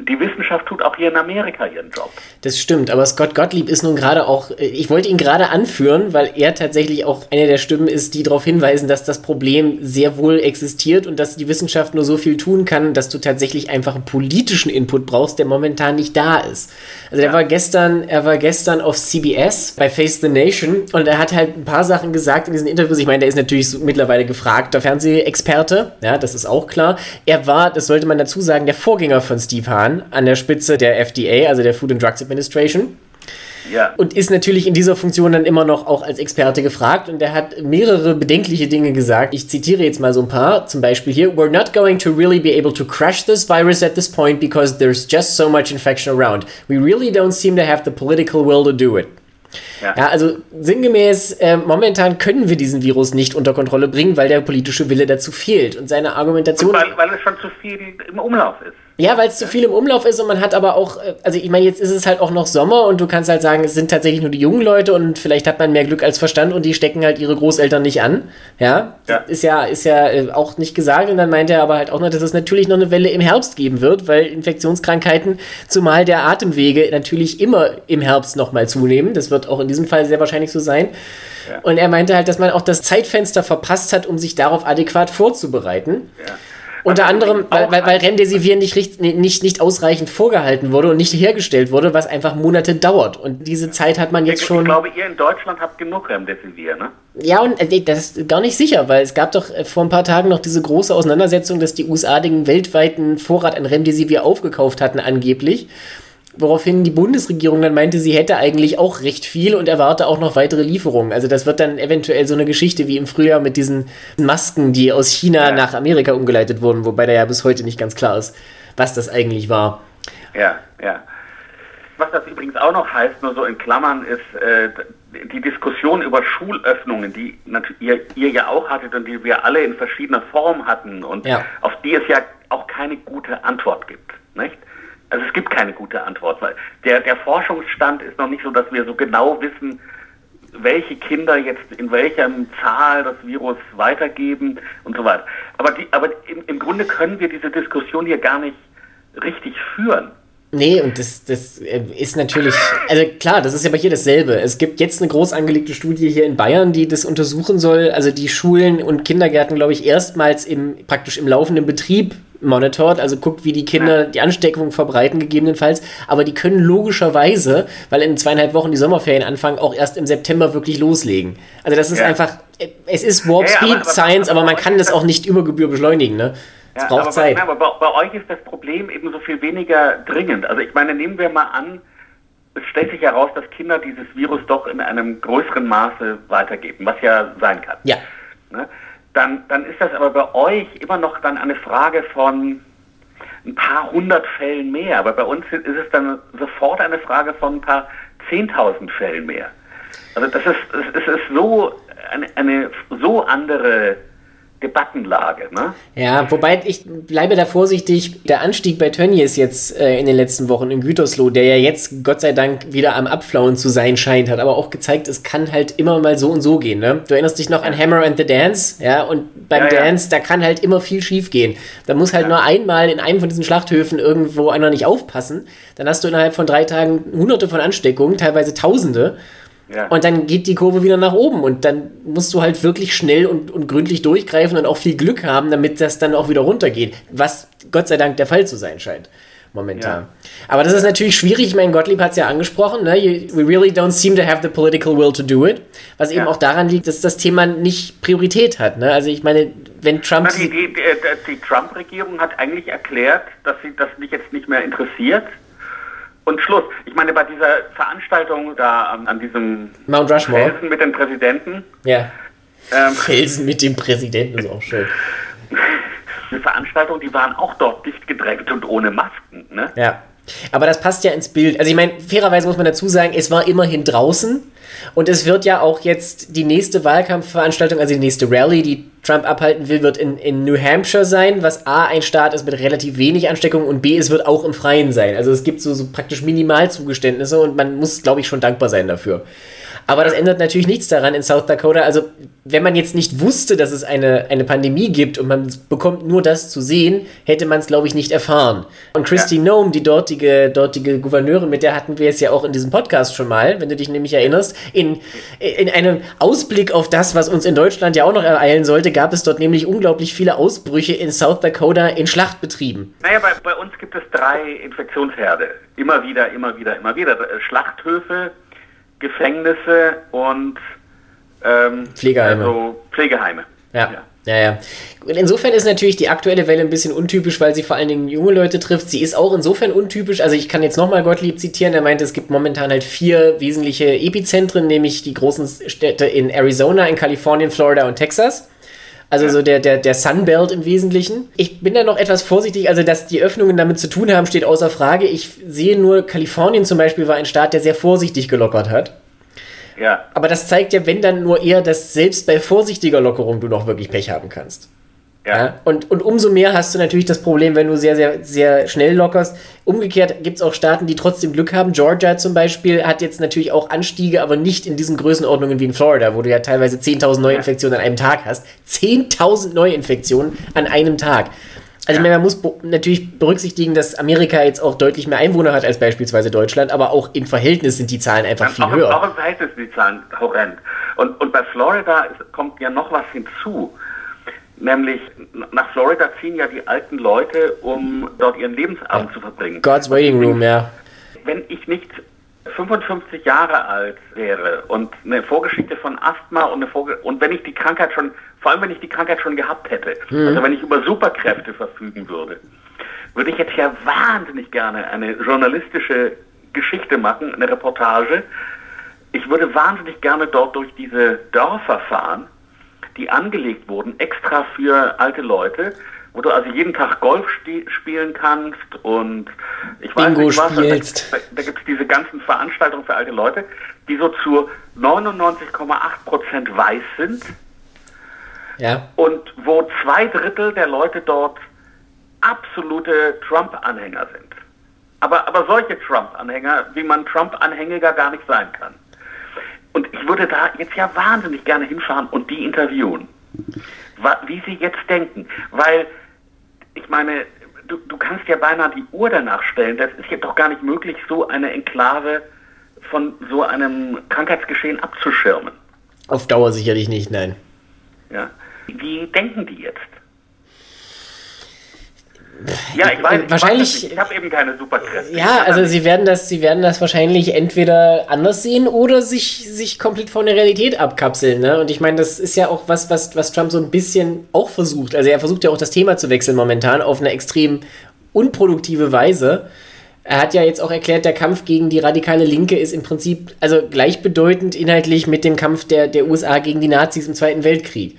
[0.00, 2.10] die Wissenschaft tut auch hier in Amerika ihren Job.
[2.42, 6.12] Das stimmt, aber Scott Gottlieb ist nun gerade auch, äh, ich wollte ihn gerade anführen,
[6.12, 10.16] weil er tatsächlich auch eine der Stimmen ist, die darauf hinweisen, dass das Problem sehr
[10.16, 13.96] wohl existiert und dass die Wissenschaft nur so viel tun kann, dass du tatsächlich einfach
[13.96, 16.70] einen politischen Input brauchst, der momentan nicht da ist.
[17.10, 17.30] Also ja.
[17.30, 21.32] er war gestern, er war gestern auf CBS bei Face the Nation und er hat
[21.32, 22.98] halt ein paar Sachen gesagt in diesen Interviews.
[22.98, 26.98] Ich meine, der ist natürlich so mittlerweile gefragter Fernsehexperte, ja, das ist auch klar.
[27.26, 30.36] Er war, das sollte man dazu sagen, der Vorgänger von Steve Hahn Jahren an der
[30.36, 32.96] Spitze der FDA, also der Food and Drugs Administration.
[33.72, 33.92] Ja.
[33.98, 37.10] Und ist natürlich in dieser Funktion dann immer noch auch als Experte gefragt.
[37.10, 39.34] Und er hat mehrere bedenkliche Dinge gesagt.
[39.34, 40.66] Ich zitiere jetzt mal so ein paar.
[40.66, 43.94] Zum Beispiel hier: We're not going to really be able to crush this virus at
[43.94, 46.46] this point because there's just so much infection around.
[46.68, 49.06] We really don't seem to have the political will to do it.
[49.82, 49.94] Ja.
[49.96, 54.40] ja, also sinngemäß, äh, momentan können wir diesen Virus nicht unter Kontrolle bringen, weil der
[54.40, 55.76] politische Wille dazu fehlt.
[55.76, 56.70] Und seine Argumentation.
[56.70, 58.76] Und weil, weil es schon zu viel im Umlauf ist.
[59.00, 61.38] Ja, weil es zu viel im Umlauf ist und man hat aber auch, äh, also
[61.38, 63.74] ich meine, jetzt ist es halt auch noch Sommer und du kannst halt sagen, es
[63.74, 66.64] sind tatsächlich nur die jungen Leute und vielleicht hat man mehr Glück als Verstand und
[66.64, 68.24] die stecken halt ihre Großeltern nicht an.
[68.58, 69.18] Ja, ja.
[69.18, 72.00] ist ja, ist ja äh, auch nicht gesagt und dann meint er aber halt auch
[72.00, 76.24] noch, dass es natürlich noch eine Welle im Herbst geben wird, weil Infektionskrankheiten, zumal der
[76.24, 79.14] Atemwege natürlich immer im Herbst nochmal zunehmen.
[79.14, 80.88] Das wird auch in diesem Fall sehr wahrscheinlich so sein.
[81.48, 81.60] Ja.
[81.62, 85.08] Und er meinte halt, dass man auch das Zeitfenster verpasst hat, um sich darauf adäquat
[85.08, 86.10] vorzubereiten.
[86.26, 86.34] Ja.
[86.84, 91.70] Unter anderem, weil, weil, weil Remdesivir nicht, nicht, nicht ausreichend vorgehalten wurde und nicht hergestellt
[91.70, 93.16] wurde, was einfach Monate dauert.
[93.16, 94.60] Und diese Zeit hat man jetzt schon.
[94.60, 96.90] Ich glaube, ihr in Deutschland habt genug Remdesivir, ne?
[97.20, 99.88] Ja, und äh, das ist gar nicht sicher, weil es gab doch äh, vor ein
[99.88, 104.80] paar Tagen noch diese große Auseinandersetzung, dass die USA den weltweiten Vorrat an Remdesivir aufgekauft
[104.80, 105.68] hatten, angeblich
[106.38, 110.36] woraufhin die Bundesregierung dann meinte, sie hätte eigentlich auch recht viel und erwarte auch noch
[110.36, 111.12] weitere Lieferungen.
[111.12, 114.92] Also das wird dann eventuell so eine Geschichte wie im Frühjahr mit diesen Masken, die
[114.92, 115.54] aus China ja.
[115.54, 118.36] nach Amerika umgeleitet wurden, wobei da ja bis heute nicht ganz klar ist,
[118.76, 119.82] was das eigentlich war.
[120.34, 121.02] Ja, ja.
[121.96, 124.68] Was das übrigens auch noch heißt, nur so in Klammern, ist äh,
[125.32, 127.36] die Diskussion über Schulöffnungen, die
[127.80, 131.44] ihr, ihr, ja auch hattet und die wir alle in verschiedener Form hatten und ja.
[131.60, 132.18] auf die es ja
[132.50, 134.12] auch keine gute Antwort gibt.
[134.34, 134.56] Nicht?
[135.10, 138.70] Also es gibt keine gute Antwort, weil der, der Forschungsstand ist noch nicht so, dass
[138.70, 139.80] wir so genau wissen,
[140.52, 145.24] welche Kinder jetzt in welcher Zahl das Virus weitergeben und so weiter.
[145.58, 148.56] Aber, die, aber im, im Grunde können wir diese Diskussion hier gar nicht
[149.22, 150.10] richtig führen.
[150.50, 152.54] Nee, und das, das äh, ist natürlich,
[152.88, 154.40] also klar, das ist ja bei hier dasselbe.
[154.40, 157.90] Es gibt jetzt eine groß angelegte Studie hier in Bayern, die das untersuchen soll.
[157.90, 163.16] Also die Schulen und Kindergärten, glaube ich, erstmals im, praktisch im laufenden Betrieb monitort, also
[163.16, 165.82] guckt, wie die Kinder die Ansteckung verbreiten, gegebenenfalls.
[166.06, 170.54] Aber die können logischerweise, weil in zweieinhalb Wochen die Sommerferien anfangen, auch erst im September
[170.54, 171.36] wirklich loslegen.
[171.64, 172.06] Also das ist ja.
[172.06, 172.38] einfach,
[172.86, 175.26] es ist Warp Speed ja, aber, aber, Science, aber, aber man kann das auch nicht
[175.26, 176.34] über Gebühr beschleunigen, ne?
[176.74, 177.36] Es ja, braucht aber Zeit.
[177.36, 180.46] Bei, aber bei, bei, euch ist das Problem eben so viel weniger dringend.
[180.46, 181.80] Also ich meine, nehmen wir mal an,
[182.54, 186.96] es stellt sich heraus, dass Kinder dieses Virus doch in einem größeren Maße weitergeben, was
[187.02, 187.78] ja sein kann.
[187.84, 187.96] Ja.
[188.50, 188.68] Ne?
[189.14, 192.60] Dann, dann ist das aber bei euch immer noch dann eine Frage von
[193.44, 194.98] ein paar hundert Fällen mehr.
[194.98, 197.88] Aber bei uns ist es dann sofort eine Frage von ein paar
[198.28, 199.50] zehntausend Fällen mehr.
[200.14, 203.96] Also das ist, es ist so eine, eine so andere
[204.62, 205.48] Debattenlage.
[205.54, 205.74] Ne?
[205.94, 208.22] Ja, wobei ich bleibe da vorsichtig.
[208.24, 212.02] Der Anstieg bei Tönnies jetzt äh, in den letzten Wochen in Gütersloh, der ja jetzt
[212.02, 215.52] Gott sei Dank wieder am Abflauen zu sein scheint, hat aber auch gezeigt, es kann
[215.52, 216.80] halt immer mal so und so gehen.
[216.80, 217.02] Ne?
[217.06, 220.18] Du erinnerst dich noch an Hammer and the Dance, ja, und beim ja, Dance, ja.
[220.18, 221.56] da kann halt immer viel schief gehen.
[221.86, 222.28] Da muss halt ja.
[222.28, 226.34] nur einmal in einem von diesen Schlachthöfen irgendwo einer nicht aufpassen, dann hast du innerhalb
[226.34, 229.18] von drei Tagen hunderte von Ansteckungen, teilweise tausende.
[229.74, 229.88] Ja.
[229.88, 233.26] Und dann geht die Kurve wieder nach oben und dann musst du halt wirklich schnell
[233.26, 236.96] und, und gründlich durchgreifen und auch viel Glück haben, damit das dann auch wieder runtergeht.
[237.10, 239.08] Was Gott sei Dank der Fall zu sein scheint.
[239.54, 240.02] Momentan.
[240.02, 240.08] Ja.
[240.46, 241.46] Aber das ist natürlich schwierig.
[241.46, 242.84] Ich meine, Gottlieb hat es ja angesprochen.
[242.84, 243.28] Ne?
[243.32, 245.62] we really don't seem to have the political will to do it.
[245.96, 246.26] Was eben ja.
[246.26, 248.78] auch daran liegt, dass das Thema nicht Priorität hat.
[248.78, 248.92] Ne?
[248.92, 249.50] Also ich meine,
[249.80, 250.28] wenn Trump.
[250.36, 250.82] die, die, die,
[251.26, 255.24] die Trump-Regierung hat eigentlich erklärt, dass sie das nicht jetzt nicht mehr interessiert
[256.28, 256.64] und Schluss.
[256.84, 260.50] Ich meine, bei dieser Veranstaltung da an, an diesem Mount Rushmore.
[260.50, 261.64] Felsen mit dem Präsidenten.
[261.84, 262.10] Ja.
[262.70, 264.86] Ähm, Felsen mit dem Präsidenten ist auch schön.
[266.30, 269.46] Die Veranstaltung, die waren auch dort dicht gedrängt und ohne Masken.
[269.50, 269.72] Ne?
[269.76, 270.02] Ja.
[270.52, 271.58] Aber das passt ja ins Bild.
[271.58, 274.42] Also ich meine, fairerweise muss man dazu sagen, es war immerhin draußen.
[274.94, 279.24] Und es wird ja auch jetzt die nächste Wahlkampfveranstaltung, also die nächste Rallye, die Trump
[279.24, 282.98] abhalten will, wird in, in New Hampshire sein, was A ein Staat ist mit relativ
[282.98, 285.16] wenig Ansteckung und B, es wird auch im Freien sein.
[285.16, 288.88] Also es gibt so, so praktisch Minimalzugeständnisse und man muss, glaube ich, schon dankbar sein
[288.88, 289.24] dafür.
[289.88, 291.80] Aber das ändert natürlich nichts daran in South Dakota.
[291.80, 292.10] Also,
[292.44, 296.20] wenn man jetzt nicht wusste, dass es eine, eine Pandemie gibt und man bekommt nur
[296.20, 298.66] das zu sehen, hätte man es, glaube ich, nicht erfahren.
[298.92, 299.44] Und Christy ja.
[299.44, 303.16] Nome, die dortige, dortige Gouverneurin, mit der hatten wir es ja auch in diesem Podcast
[303.16, 305.00] schon mal, wenn du dich nämlich erinnerst, in,
[305.40, 309.14] in einem Ausblick auf das, was uns in Deutschland ja auch noch ereilen sollte, gab
[309.14, 312.94] es dort nämlich unglaublich viele Ausbrüche in South Dakota in Schlachtbetrieben.
[313.02, 315.48] Naja, bei, bei uns gibt es drei Infektionsherde.
[315.76, 317.16] Immer wieder, immer wieder, immer wieder.
[317.48, 318.32] Schlachthöfe,
[318.98, 320.58] Gefängnisse und
[321.44, 322.44] ähm, Pflegeheime.
[322.44, 323.44] Also Pflegeheime.
[323.72, 323.92] Ja.
[323.92, 324.02] ja.
[324.28, 324.58] Ja, ja.
[325.06, 328.08] Und insofern ist natürlich die aktuelle Welle ein bisschen untypisch, weil sie vor allen Dingen
[328.08, 328.90] junge Leute trifft.
[328.90, 330.20] Sie ist auch insofern untypisch.
[330.20, 331.72] Also ich kann jetzt nochmal Gottlieb zitieren.
[331.72, 336.86] Er meinte, es gibt momentan halt vier wesentliche Epizentren, nämlich die großen Städte in Arizona,
[336.88, 338.50] in Kalifornien, Florida und Texas.
[339.10, 339.32] Also ja.
[339.32, 341.28] so der, der, der Sunbelt im Wesentlichen.
[341.36, 344.44] Ich bin da noch etwas vorsichtig, also dass die Öffnungen damit zu tun haben, steht
[344.44, 345.06] außer Frage.
[345.06, 348.92] Ich sehe nur, Kalifornien zum Beispiel war ein Staat, der sehr vorsichtig gelockert hat.
[349.80, 350.04] Ja.
[350.12, 353.66] Aber das zeigt ja, wenn dann nur eher, dass selbst bei vorsichtiger Lockerung du noch
[353.66, 354.68] wirklich Pech haben kannst.
[355.28, 355.36] Ja.
[355.36, 355.54] ja.
[355.64, 358.96] Und, und umso mehr hast du natürlich das Problem, wenn du sehr, sehr, sehr schnell
[358.96, 359.36] lockerst.
[359.64, 361.72] Umgekehrt gibt es auch Staaten, die trotzdem Glück haben.
[361.72, 365.74] Georgia zum Beispiel hat jetzt natürlich auch Anstiege, aber nicht in diesen Größenordnungen wie in
[365.74, 368.46] Florida, wo du ja teilweise 10.000 Neuinfektionen an einem Tag hast.
[368.66, 371.26] 10.000 Neuinfektionen an einem Tag.
[371.86, 372.10] Also ja.
[372.10, 376.70] man muss natürlich berücksichtigen, dass Amerika jetzt auch deutlich mehr Einwohner hat als beispielsweise Deutschland,
[376.70, 378.94] aber auch im Verhältnis sind die Zahlen einfach viel auch, höher.
[378.94, 380.58] Auch im Verhältnis sind die Zahlen horrend.
[380.96, 383.72] Und, und bei Florida kommt ja noch was hinzu.
[384.60, 385.00] Nämlich
[385.52, 389.14] nach Florida ziehen ja die alten Leute, um dort ihren Lebensabend ja.
[389.14, 389.62] zu verbringen.
[389.62, 390.70] God's Waiting Room, ja.
[391.24, 391.90] Wenn ich nicht
[392.56, 397.42] 55 Jahre alt wäre und eine Vorgeschichte von Asthma und, eine Vorge und wenn ich
[397.42, 400.28] die Krankheit schon, vor allem wenn ich die Krankheit schon gehabt hätte, mhm.
[400.28, 402.40] also wenn ich über Superkräfte verfügen würde,
[403.14, 406.12] würde ich jetzt ja wahnsinnig gerne eine journalistische
[406.52, 408.22] Geschichte machen, eine Reportage.
[409.12, 412.26] Ich würde wahnsinnig gerne dort durch diese Dörfer fahren
[412.98, 415.74] die angelegt wurden, extra für alte Leute,
[416.12, 417.26] wo du also jeden Tag Golf
[417.68, 419.26] spielen kannst und
[419.80, 420.52] ich weiß Bingo nicht was.
[420.52, 421.12] Spielst.
[421.12, 423.44] Da, da gibt es diese ganzen Veranstaltungen für alte Leute,
[423.88, 427.24] die so zu 99,8% weiß sind.
[428.58, 428.88] Ja.
[428.96, 431.38] Und wo zwei Drittel der Leute dort
[432.20, 434.34] absolute Trump-Anhänger sind.
[435.00, 438.74] Aber, aber solche Trump-Anhänger, wie man Trump-Anhängiger gar nicht sein kann.
[439.72, 443.08] Und ich würde da jetzt ja wahnsinnig gerne hinfahren und die interviewen,
[444.26, 445.26] wie sie jetzt denken.
[445.50, 445.86] Weil,
[446.74, 447.26] ich meine,
[447.68, 449.76] du, du kannst ja beinahe die Uhr danach stellen.
[449.76, 452.22] Das ist jetzt doch gar nicht möglich, so eine Enklave
[452.90, 455.52] von so einem Krankheitsgeschehen abzuschirmen.
[456.08, 457.36] Auf Dauer sicherlich nicht, nein.
[458.10, 458.30] Ja.
[458.66, 459.78] Wie denken die jetzt?
[462.76, 465.16] Ja, ich weiß, wahrscheinlich, ich, ich habe eben keine Superkräfte.
[465.16, 469.78] Ja, also sie werden das, sie werden das wahrscheinlich entweder anders sehen oder sich, sich
[469.78, 471.40] komplett von der Realität abkapseln.
[471.40, 471.60] Ne?
[471.60, 474.50] Und ich meine, das ist ja auch was, was, was Trump so ein bisschen auch
[474.50, 474.94] versucht.
[474.94, 477.60] Also er versucht ja auch das Thema zu wechseln momentan auf eine extrem
[478.12, 479.48] unproduktive Weise.
[480.04, 483.34] Er hat ja jetzt auch erklärt, der Kampf gegen die radikale Linke ist im Prinzip
[483.40, 487.98] also gleichbedeutend inhaltlich mit dem Kampf der, der USA gegen die Nazis im Zweiten Weltkrieg.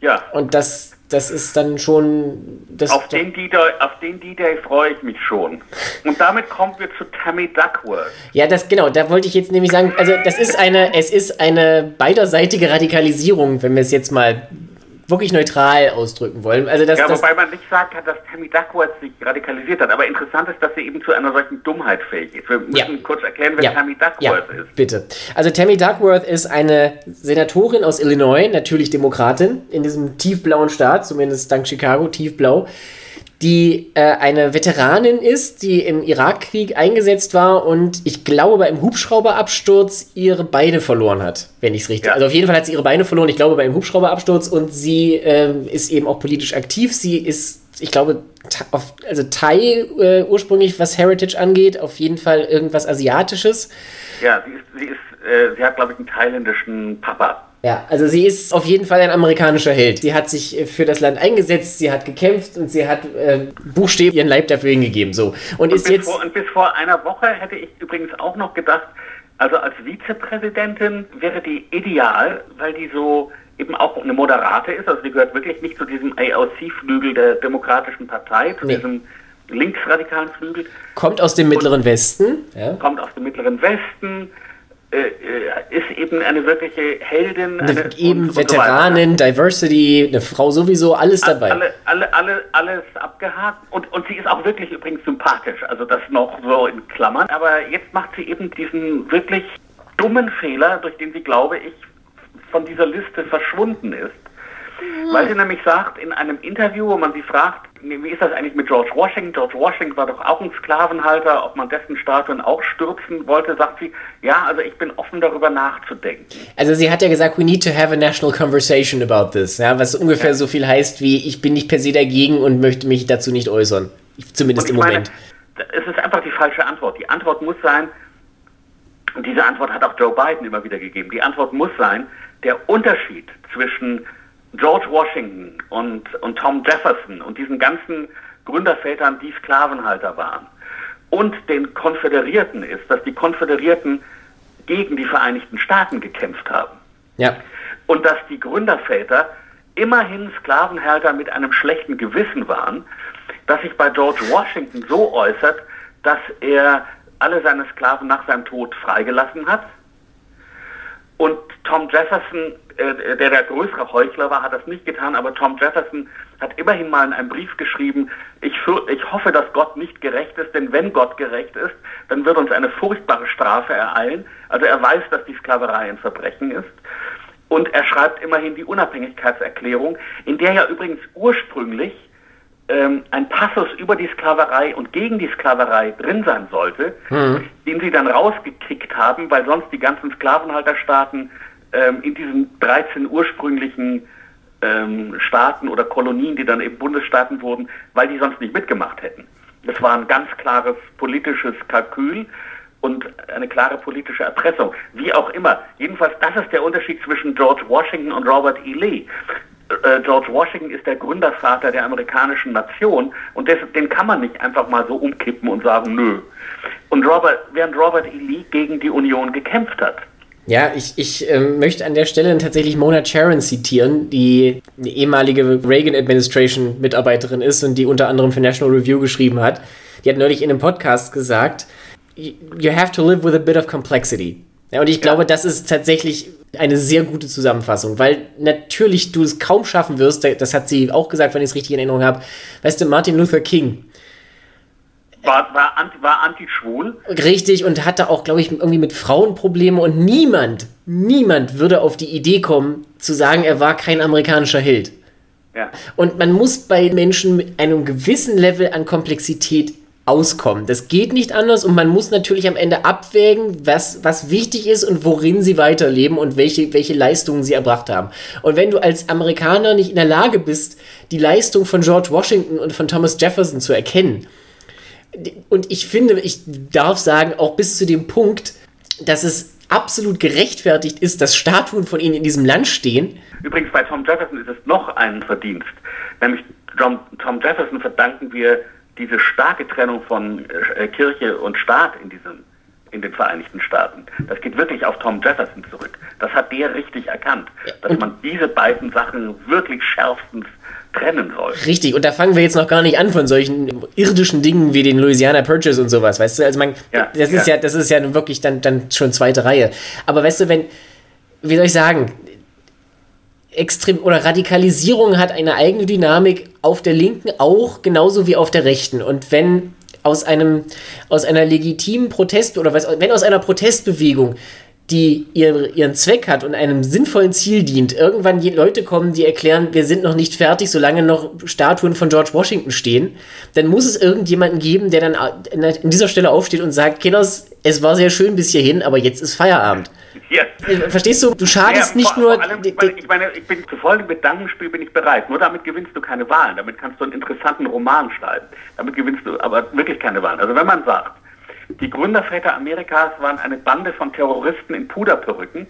[0.00, 0.22] Ja.
[0.32, 2.66] Und das, das ist dann schon.
[2.68, 5.62] Das auf, den D-Day, auf den D-Day freue ich mich schon.
[6.04, 8.12] Und damit kommen wir zu Tammy Duckworth.
[8.32, 11.40] Ja, das genau, da wollte ich jetzt nämlich sagen, also das ist eine, es ist
[11.40, 14.48] eine beiderseitige Radikalisierung, wenn wir es jetzt mal
[15.08, 16.68] wirklich neutral ausdrücken wollen.
[16.68, 19.90] Also das, ja, wobei man nicht sagen kann, dass Tammy Duckworth sich radikalisiert hat.
[19.90, 22.48] Aber interessant ist, dass sie eben zu einer solchen Dummheit fähig ist.
[22.48, 22.86] Wir müssen ja.
[23.02, 23.72] kurz erklären, wer ja.
[23.72, 24.62] Tammy Duckworth ja.
[24.62, 24.76] ist.
[24.76, 25.06] Bitte.
[25.34, 31.50] Also Tammy Duckworth ist eine Senatorin aus Illinois, natürlich Demokratin, in diesem tiefblauen Staat, zumindest
[31.50, 32.66] dank Chicago, tiefblau
[33.42, 38.82] die äh, eine Veteranin ist, die im Irakkrieg eingesetzt war und ich glaube bei einem
[38.82, 42.08] Hubschrauberabsturz ihre Beine verloren hat, wenn ich es richtig.
[42.08, 42.14] Ja.
[42.14, 44.74] Also auf jeden Fall hat sie ihre Beine verloren, ich glaube bei einem Hubschrauberabsturz und
[44.74, 46.92] sie äh, ist eben auch politisch aktiv.
[46.92, 48.24] Sie ist, ich glaube,
[48.72, 53.68] auf, also Thai äh, ursprünglich, was Heritage angeht, auf jeden Fall irgendwas Asiatisches.
[54.20, 57.47] Ja, sie, ist, sie, ist, äh, sie hat, glaube ich, einen thailändischen Papa.
[57.62, 59.98] Ja, also sie ist auf jeden Fall ein amerikanischer Held.
[59.98, 63.48] Sie hat sich äh, für das Land eingesetzt, sie hat gekämpft und sie hat äh,
[63.74, 65.12] buchstäblich ihren Leib dafür hingegeben.
[65.12, 65.34] So.
[65.56, 68.54] Und, und, ist jetzt vor, und bis vor einer Woche hätte ich übrigens auch noch
[68.54, 68.86] gedacht,
[69.38, 74.88] also als Vizepräsidentin wäre die ideal, weil die so eben auch eine Moderate ist.
[74.88, 78.76] Also die gehört wirklich nicht zu diesem AOC-Flügel der Demokratischen Partei, zu nee.
[78.76, 79.00] diesem
[79.48, 80.66] linksradikalen Flügel.
[80.94, 82.44] Kommt aus dem Mittleren Westen.
[82.54, 82.74] Ja.
[82.74, 84.30] Kommt aus dem Mittleren Westen
[84.90, 87.60] ist eben eine wirkliche Heldin.
[87.60, 91.50] Eine, eben und, Veteranin, so Diversity, eine Frau sowieso, alles dabei.
[91.50, 93.58] Alle, alle, alle, alles abgehakt.
[93.70, 97.28] Und, und sie ist auch wirklich übrigens sympathisch, also das noch so in Klammern.
[97.28, 99.44] Aber jetzt macht sie eben diesen wirklich
[99.98, 101.74] dummen Fehler, durch den sie, glaube ich,
[102.50, 104.12] von dieser Liste verschwunden ist.
[105.12, 108.54] Weil sie nämlich sagt, in einem Interview, wo man sie fragt, wie ist das eigentlich
[108.54, 109.32] mit George Washington?
[109.32, 113.80] George Washington war doch auch ein Sklavenhalter, ob man dessen Statuen auch stürzen wollte, sagt
[113.80, 116.26] sie, ja, also ich bin offen darüber nachzudenken.
[116.56, 119.78] Also sie hat ja gesagt, we need to have a national conversation about this, ja,
[119.78, 120.34] was ungefähr ja.
[120.34, 123.48] so viel heißt wie, ich bin nicht per se dagegen und möchte mich dazu nicht
[123.48, 123.90] äußern.
[124.32, 125.10] Zumindest im Moment.
[125.56, 126.98] Meine, es ist einfach die falsche Antwort.
[126.98, 127.88] Die Antwort muss sein,
[129.14, 132.06] und diese Antwort hat auch Joe Biden immer wieder gegeben, die Antwort muss sein,
[132.44, 134.06] der Unterschied zwischen
[134.54, 138.08] George Washington und, und Tom Jefferson und diesen ganzen
[138.44, 140.46] Gründervätern, die Sklavenhalter waren,
[141.10, 144.02] und den Konföderierten ist, dass die Konföderierten
[144.66, 146.76] gegen die Vereinigten Staaten gekämpft haben.
[147.16, 147.36] Ja.
[147.86, 149.30] Und dass die Gründerväter
[149.74, 152.84] immerhin Sklavenhalter mit einem schlechten Gewissen waren,
[153.46, 155.62] dass sich bei George Washington so äußert,
[156.02, 156.86] dass er
[157.18, 159.64] alle seine Sklaven nach seinem Tod freigelassen hat.
[161.18, 165.58] Und Tom Jefferson äh, der der größere Heuchler war, hat das nicht getan, aber Tom
[165.60, 166.08] Jefferson
[166.40, 168.08] hat immerhin mal in einem Brief geschrieben,
[168.40, 168.54] ich,
[168.88, 171.74] ich hoffe, dass Gott nicht gerecht ist, denn wenn Gott gerecht ist,
[172.08, 174.24] dann wird uns eine furchtbare Strafe ereilen.
[174.48, 176.70] Also er weiß, dass die Sklaverei ein Verbrechen ist.
[177.48, 181.92] Und er schreibt immerhin die Unabhängigkeitserklärung, in der ja übrigens ursprünglich
[182.68, 187.44] ähm, ein Passus über die Sklaverei und gegen die Sklaverei drin sein sollte, mhm.
[187.66, 191.30] den sie dann rausgekickt haben, weil sonst die ganzen Sklavenhalterstaaten
[191.72, 194.06] ähm, in diesen 13 ursprünglichen
[194.62, 199.26] ähm, Staaten oder Kolonien, die dann eben Bundesstaaten wurden, weil die sonst nicht mitgemacht hätten.
[199.64, 202.26] Das war ein ganz klares politisches Kalkül
[202.80, 204.74] und eine klare politische Erpressung.
[204.94, 205.62] Wie auch immer.
[205.78, 208.72] Jedenfalls, das ist der Unterschied zwischen George Washington und Robert E.
[208.72, 209.06] Lee.
[209.70, 214.40] Äh, George Washington ist der Gründervater der amerikanischen Nation und des, den kann man nicht
[214.40, 216.20] einfach mal so umkippen und sagen, nö.
[216.88, 218.18] Und Robert, während Robert E.
[218.18, 219.96] Lee gegen die Union gekämpft hat,
[220.46, 225.60] Ja, ich, ich äh, möchte an der Stelle tatsächlich Mona Charon zitieren, die eine ehemalige
[225.62, 229.60] Reagan Administration Mitarbeiterin ist und die unter anderem für National Review geschrieben hat.
[230.04, 231.66] Die hat neulich in einem Podcast gesagt,
[232.16, 234.42] you have to live with a bit of complexity.
[234.70, 235.02] Ja, und ich ja.
[235.02, 240.24] glaube, das ist tatsächlich eine sehr gute Zusammenfassung, weil natürlich du es kaum schaffen wirst,
[240.24, 242.22] das hat sie auch gesagt, wenn ich es richtig in Erinnerung habe.
[242.62, 243.84] Weißt du, Martin Luther King.
[245.24, 246.96] War, war, anti, war anti-schwul.
[247.08, 251.96] Richtig, und hatte auch, glaube ich, irgendwie mit Frauen Probleme und niemand, niemand würde auf
[251.96, 254.92] die Idee kommen, zu sagen, er war kein amerikanischer Held.
[255.54, 255.70] Ja.
[255.96, 259.74] Und man muss bei Menschen mit einem gewissen Level an Komplexität
[260.08, 260.66] auskommen.
[260.66, 264.84] Das geht nicht anders und man muss natürlich am Ende abwägen, was, was wichtig ist
[264.84, 268.10] und worin sie weiterleben und welche, welche Leistungen sie erbracht haben.
[268.42, 272.58] Und wenn du als Amerikaner nicht in der Lage bist, die Leistung von George Washington
[272.58, 274.26] und von Thomas Jefferson zu erkennen,
[275.48, 278.54] und ich finde, ich darf sagen, auch bis zu dem Punkt,
[279.04, 283.18] dass es absolut gerechtfertigt ist, dass Statuen von ihnen in diesem Land stehen.
[283.42, 285.68] Übrigens, bei Tom Jefferson ist es noch ein Verdienst.
[286.20, 286.44] Nämlich
[286.78, 288.60] Tom, Tom Jefferson verdanken wir
[288.98, 290.44] diese starke Trennung von
[290.76, 292.44] äh, Kirche und Staat in diesem
[292.90, 294.06] in den Vereinigten Staaten.
[294.28, 295.98] Das geht wirklich auf Tom Jefferson zurück.
[296.20, 297.48] Das hat der richtig erkannt,
[297.82, 300.46] dass man diese beiden Sachen wirklich schärfstens
[300.94, 301.52] trennen soll.
[301.66, 304.82] Richtig, und da fangen wir jetzt noch gar nicht an von solchen irdischen Dingen wie
[304.82, 306.44] den Louisiana Purchase und sowas, weißt du?
[306.44, 307.54] Also man, ja, das ist ja.
[307.54, 309.70] ja, das ist ja wirklich dann, dann schon zweite Reihe.
[310.06, 310.64] Aber weißt du, wenn,
[311.42, 312.12] wie soll ich sagen,
[313.50, 318.64] Extrem oder Radikalisierung hat eine eigene Dynamik auf der Linken auch genauso wie auf der
[318.64, 319.02] Rechten.
[319.02, 320.64] Und wenn aus einem
[321.08, 324.36] aus einer legitimen Protest oder was, wenn aus einer Protestbewegung
[324.90, 329.68] die ihr, ihren Zweck hat und einem sinnvollen Ziel dient, irgendwann Leute kommen, die erklären,
[329.72, 333.16] wir sind noch nicht fertig, solange noch Statuen von George Washington stehen,
[333.52, 335.42] dann muss es irgendjemanden geben, der dann an
[335.82, 339.34] dieser Stelle aufsteht und sagt, Kinders, es war sehr schön bis hierhin, aber jetzt ist
[339.34, 339.90] Feierabend.
[340.30, 340.44] Ja.
[340.88, 341.34] Verstehst du?
[341.34, 342.34] Du schadest ja, nicht vor, nur.
[342.34, 345.28] Vor allem, ich, meine, ich meine, ich bin zu folgendem Gedankenspiel bin ich bereit.
[345.28, 346.56] Nur damit gewinnst du keine Wahlen.
[346.56, 348.46] Damit kannst du einen interessanten Roman schreiben.
[348.76, 350.40] Damit gewinnst du aber wirklich keine Wahlen.
[350.40, 351.12] Also wenn man sagt,
[351.80, 355.66] die Gründerväter Amerikas waren eine Bande von Terroristen in Puderperücken,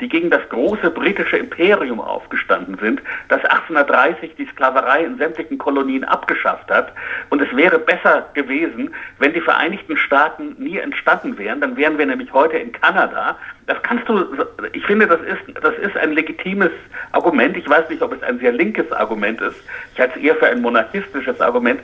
[0.00, 6.04] die gegen das große britische Imperium aufgestanden sind, das 1830 die Sklaverei in sämtlichen Kolonien
[6.04, 6.92] abgeschafft hat.
[7.30, 11.60] Und es wäre besser gewesen, wenn die Vereinigten Staaten nie entstanden wären.
[11.60, 13.36] Dann wären wir nämlich heute in Kanada.
[13.66, 14.24] Das kannst du,
[14.72, 16.70] ich finde, das ist, das ist ein legitimes
[17.12, 17.56] Argument.
[17.56, 19.56] Ich weiß nicht, ob es ein sehr linkes Argument ist.
[19.94, 21.80] Ich halte es eher für ein monarchistisches Argument.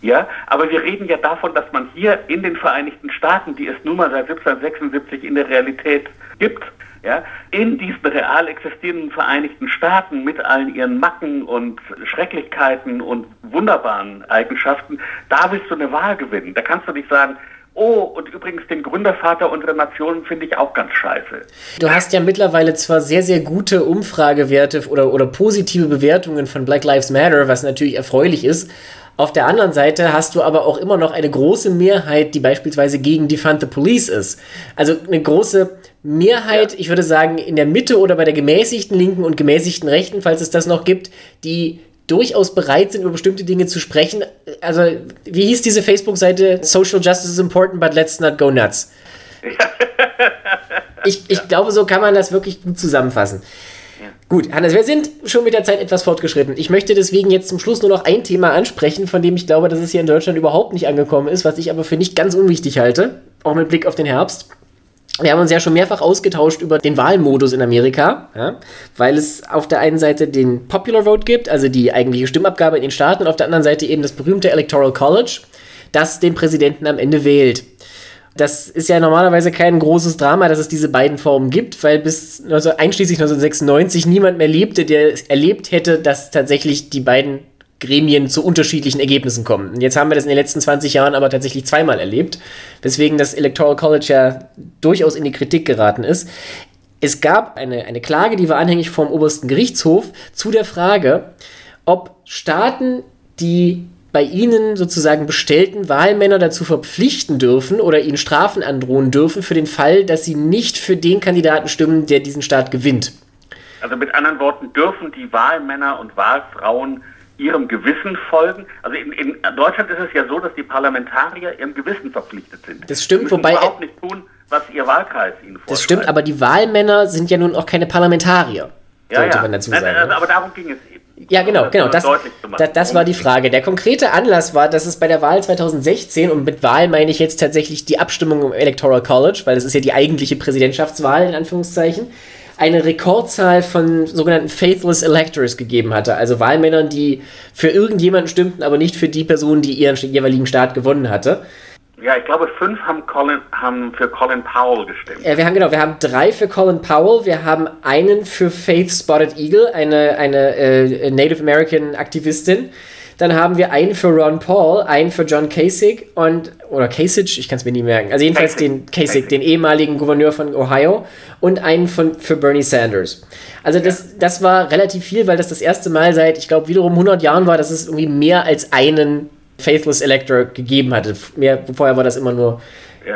[0.00, 3.76] Ja, aber wir reden ja davon, dass man hier in den Vereinigten Staaten, die es
[3.82, 6.62] nun mal seit 1776 in der Realität gibt,
[7.02, 14.24] ja, in diesen real existierenden Vereinigten Staaten mit allen ihren Macken und Schrecklichkeiten und wunderbaren
[14.30, 16.54] Eigenschaften, da willst du eine Wahl gewinnen.
[16.54, 17.36] Da kannst du nicht sagen,
[17.80, 21.42] Oh, und übrigens den Gründervater unserer Nation finde ich auch ganz scheiße.
[21.78, 26.82] Du hast ja mittlerweile zwar sehr, sehr gute Umfragewerte oder, oder positive Bewertungen von Black
[26.82, 28.72] Lives Matter, was natürlich erfreulich ist,
[29.18, 33.00] auf der anderen Seite hast du aber auch immer noch eine große Mehrheit, die beispielsweise
[33.00, 34.38] gegen Defund the Police ist.
[34.76, 36.78] Also eine große Mehrheit, ja.
[36.78, 40.40] ich würde sagen, in der Mitte oder bei der gemäßigten Linken und gemäßigten Rechten, falls
[40.40, 41.10] es das noch gibt,
[41.42, 44.22] die durchaus bereit sind, über bestimmte Dinge zu sprechen.
[44.60, 44.82] Also,
[45.24, 46.60] wie hieß diese Facebook-Seite?
[46.62, 48.92] Social Justice is important, but let's not go nuts.
[51.04, 51.44] ich, ich ja.
[51.44, 53.42] glaube, so kann man das wirklich gut zusammenfassen.
[54.28, 56.54] Gut, Hannes, wir sind schon mit der Zeit etwas fortgeschritten.
[56.58, 59.70] Ich möchte deswegen jetzt zum Schluss nur noch ein Thema ansprechen, von dem ich glaube,
[59.70, 62.34] dass es hier in Deutschland überhaupt nicht angekommen ist, was ich aber für nicht ganz
[62.34, 64.48] unwichtig halte, auch mit Blick auf den Herbst.
[65.20, 68.56] Wir haben uns ja schon mehrfach ausgetauscht über den Wahlmodus in Amerika, ja,
[68.98, 72.82] weil es auf der einen Seite den Popular Vote gibt, also die eigentliche Stimmabgabe in
[72.82, 75.40] den Staaten, und auf der anderen Seite eben das berühmte Electoral College,
[75.92, 77.64] das den Präsidenten am Ende wählt
[78.38, 82.42] das ist ja normalerweise kein großes Drama, dass es diese beiden Formen gibt, weil bis
[82.48, 87.40] also einschließlich 1996 niemand mehr lebte, der erlebt hätte, dass tatsächlich die beiden
[87.80, 89.70] Gremien zu unterschiedlichen Ergebnissen kommen.
[89.70, 92.38] Und jetzt haben wir das in den letzten 20 Jahren aber tatsächlich zweimal erlebt,
[92.82, 94.48] weswegen das Electoral College ja
[94.80, 96.28] durchaus in die Kritik geraten ist.
[97.00, 101.30] Es gab eine, eine Klage, die war anhängig vom obersten Gerichtshof zu der Frage,
[101.84, 103.02] ob Staaten,
[103.40, 109.54] die bei ihnen sozusagen bestellten Wahlmänner dazu verpflichten dürfen oder ihnen Strafen androhen dürfen für
[109.54, 113.12] den Fall, dass sie nicht für den Kandidaten stimmen, der diesen Staat gewinnt.
[113.80, 117.02] Also mit anderen Worten, dürfen die Wahlmänner und Wahlfrauen
[117.36, 118.66] ihrem Gewissen folgen.
[118.82, 122.90] Also in, in Deutschland ist es ja so, dass die Parlamentarier ihrem Gewissen verpflichtet sind.
[122.90, 125.70] Das stimmt, wobei überhaupt nicht tun, was ihr Wahlkreis ihnen vorschreibt.
[125.70, 128.70] Das stimmt, aber die Wahlmänner sind ja nun auch keine Parlamentarier.
[129.10, 129.42] Ja, ja.
[129.42, 130.16] Man dazu sagen, Nein, ne?
[130.16, 130.97] aber darum ging es eben.
[131.30, 131.88] Ja, genau, genau.
[131.88, 132.04] Das,
[132.56, 133.50] das, das war die Frage.
[133.50, 137.18] Der konkrete Anlass war, dass es bei der Wahl 2016, und mit Wahl meine ich
[137.18, 141.34] jetzt tatsächlich die Abstimmung im Electoral College, weil das ist ja die eigentliche Präsidentschaftswahl in
[141.34, 142.08] Anführungszeichen,
[142.56, 146.16] eine Rekordzahl von sogenannten Faithless Electors gegeben hatte.
[146.16, 147.22] Also Wahlmännern, die
[147.54, 151.42] für irgendjemanden stimmten, aber nicht für die Person, die ihren jeweiligen Staat gewonnen hatte.
[152.00, 155.24] Ja, ich glaube, fünf haben, Colin, haben für Colin Powell gestimmt.
[155.24, 158.92] Äh, wir haben genau, wir haben drei für Colin Powell, wir haben einen für Faith
[158.92, 162.70] Spotted Eagle, eine, eine äh, Native American Aktivistin.
[163.18, 167.48] Dann haben wir einen für Ron Paul, einen für John Kasich und oder Kasich, ich
[167.48, 168.12] kann es mir nie merken.
[168.12, 169.26] Also jedenfalls den Kasich, Kasich.
[169.26, 171.04] den ehemaligen Gouverneur von Ohio
[171.40, 173.26] und einen von, für Bernie Sanders.
[173.64, 176.92] Also das, das war relativ viel, weil das das erste Mal seit, ich glaube, wiederum
[176.92, 181.14] 100 Jahren war, dass es irgendwie mehr als einen Faithless Elector gegeben hatte.
[181.36, 182.60] Mehr, vorher war das immer nur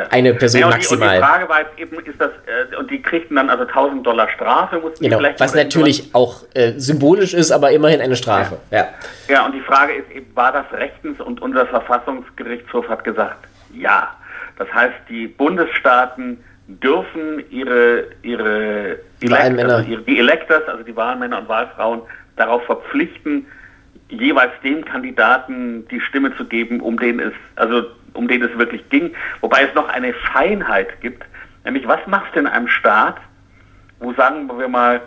[0.09, 1.09] eine Person ja, und maximal.
[1.09, 3.63] Die, und die Frage war jetzt eben, ist das, äh, und die kriegten dann also
[3.63, 8.57] 1000 Dollar Strafe, mussten genau, was natürlich auch äh, symbolisch ist, aber immerhin eine Strafe.
[8.71, 8.77] Ja.
[8.77, 8.87] ja.
[9.29, 9.45] Ja.
[9.45, 11.19] und die Frage ist eben, war das rechtens?
[11.21, 14.15] Und unser Verfassungsgerichtshof hat gesagt, ja.
[14.57, 21.39] Das heißt, die Bundesstaaten dürfen ihre, ihre, Elekt, also ihre die Electors, also die Wahlmänner
[21.39, 22.01] und Wahlfrauen,
[22.35, 23.45] darauf verpflichten,
[24.13, 27.83] jeweils dem Kandidaten die Stimme zu geben, um den es, also
[28.13, 29.13] um den es wirklich ging.
[29.41, 31.23] Wobei es noch eine Feinheit gibt,
[31.65, 33.17] nämlich was machst du in einem Staat,
[33.99, 35.01] wo sagen wir mal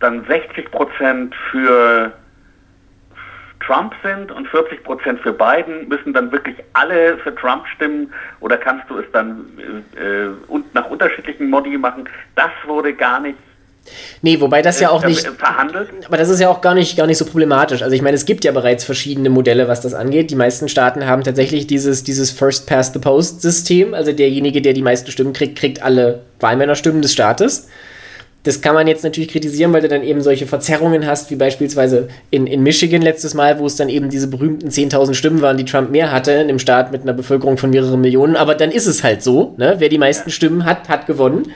[0.00, 2.12] dann 60 Prozent für
[3.60, 8.56] Trump sind und 40 Prozent für Biden, müssen dann wirklich alle für Trump stimmen oder
[8.56, 9.46] kannst du es dann
[9.96, 12.08] äh, und nach unterschiedlichen Modi machen?
[12.34, 13.38] Das wurde gar nicht
[14.22, 15.26] Nee, wobei das ja auch nicht.
[15.26, 15.88] Verhandelt?
[16.06, 17.82] Aber das ist ja auch gar nicht, gar nicht so problematisch.
[17.82, 20.30] Also ich meine, es gibt ja bereits verschiedene Modelle, was das angeht.
[20.30, 23.94] Die meisten Staaten haben tatsächlich dieses, dieses First Past the Post-System.
[23.94, 27.68] Also derjenige, der die meisten Stimmen kriegt, kriegt alle Wahlmännerstimmen des Staates.
[28.42, 32.08] Das kann man jetzt natürlich kritisieren, weil du dann eben solche Verzerrungen hast, wie beispielsweise
[32.30, 35.66] in, in Michigan letztes Mal, wo es dann eben diese berühmten 10.000 Stimmen waren, die
[35.66, 38.36] Trump mehr hatte, in einem Staat mit einer Bevölkerung von mehreren Millionen.
[38.36, 39.74] Aber dann ist es halt so, ne?
[39.78, 41.52] wer die meisten Stimmen hat, hat gewonnen.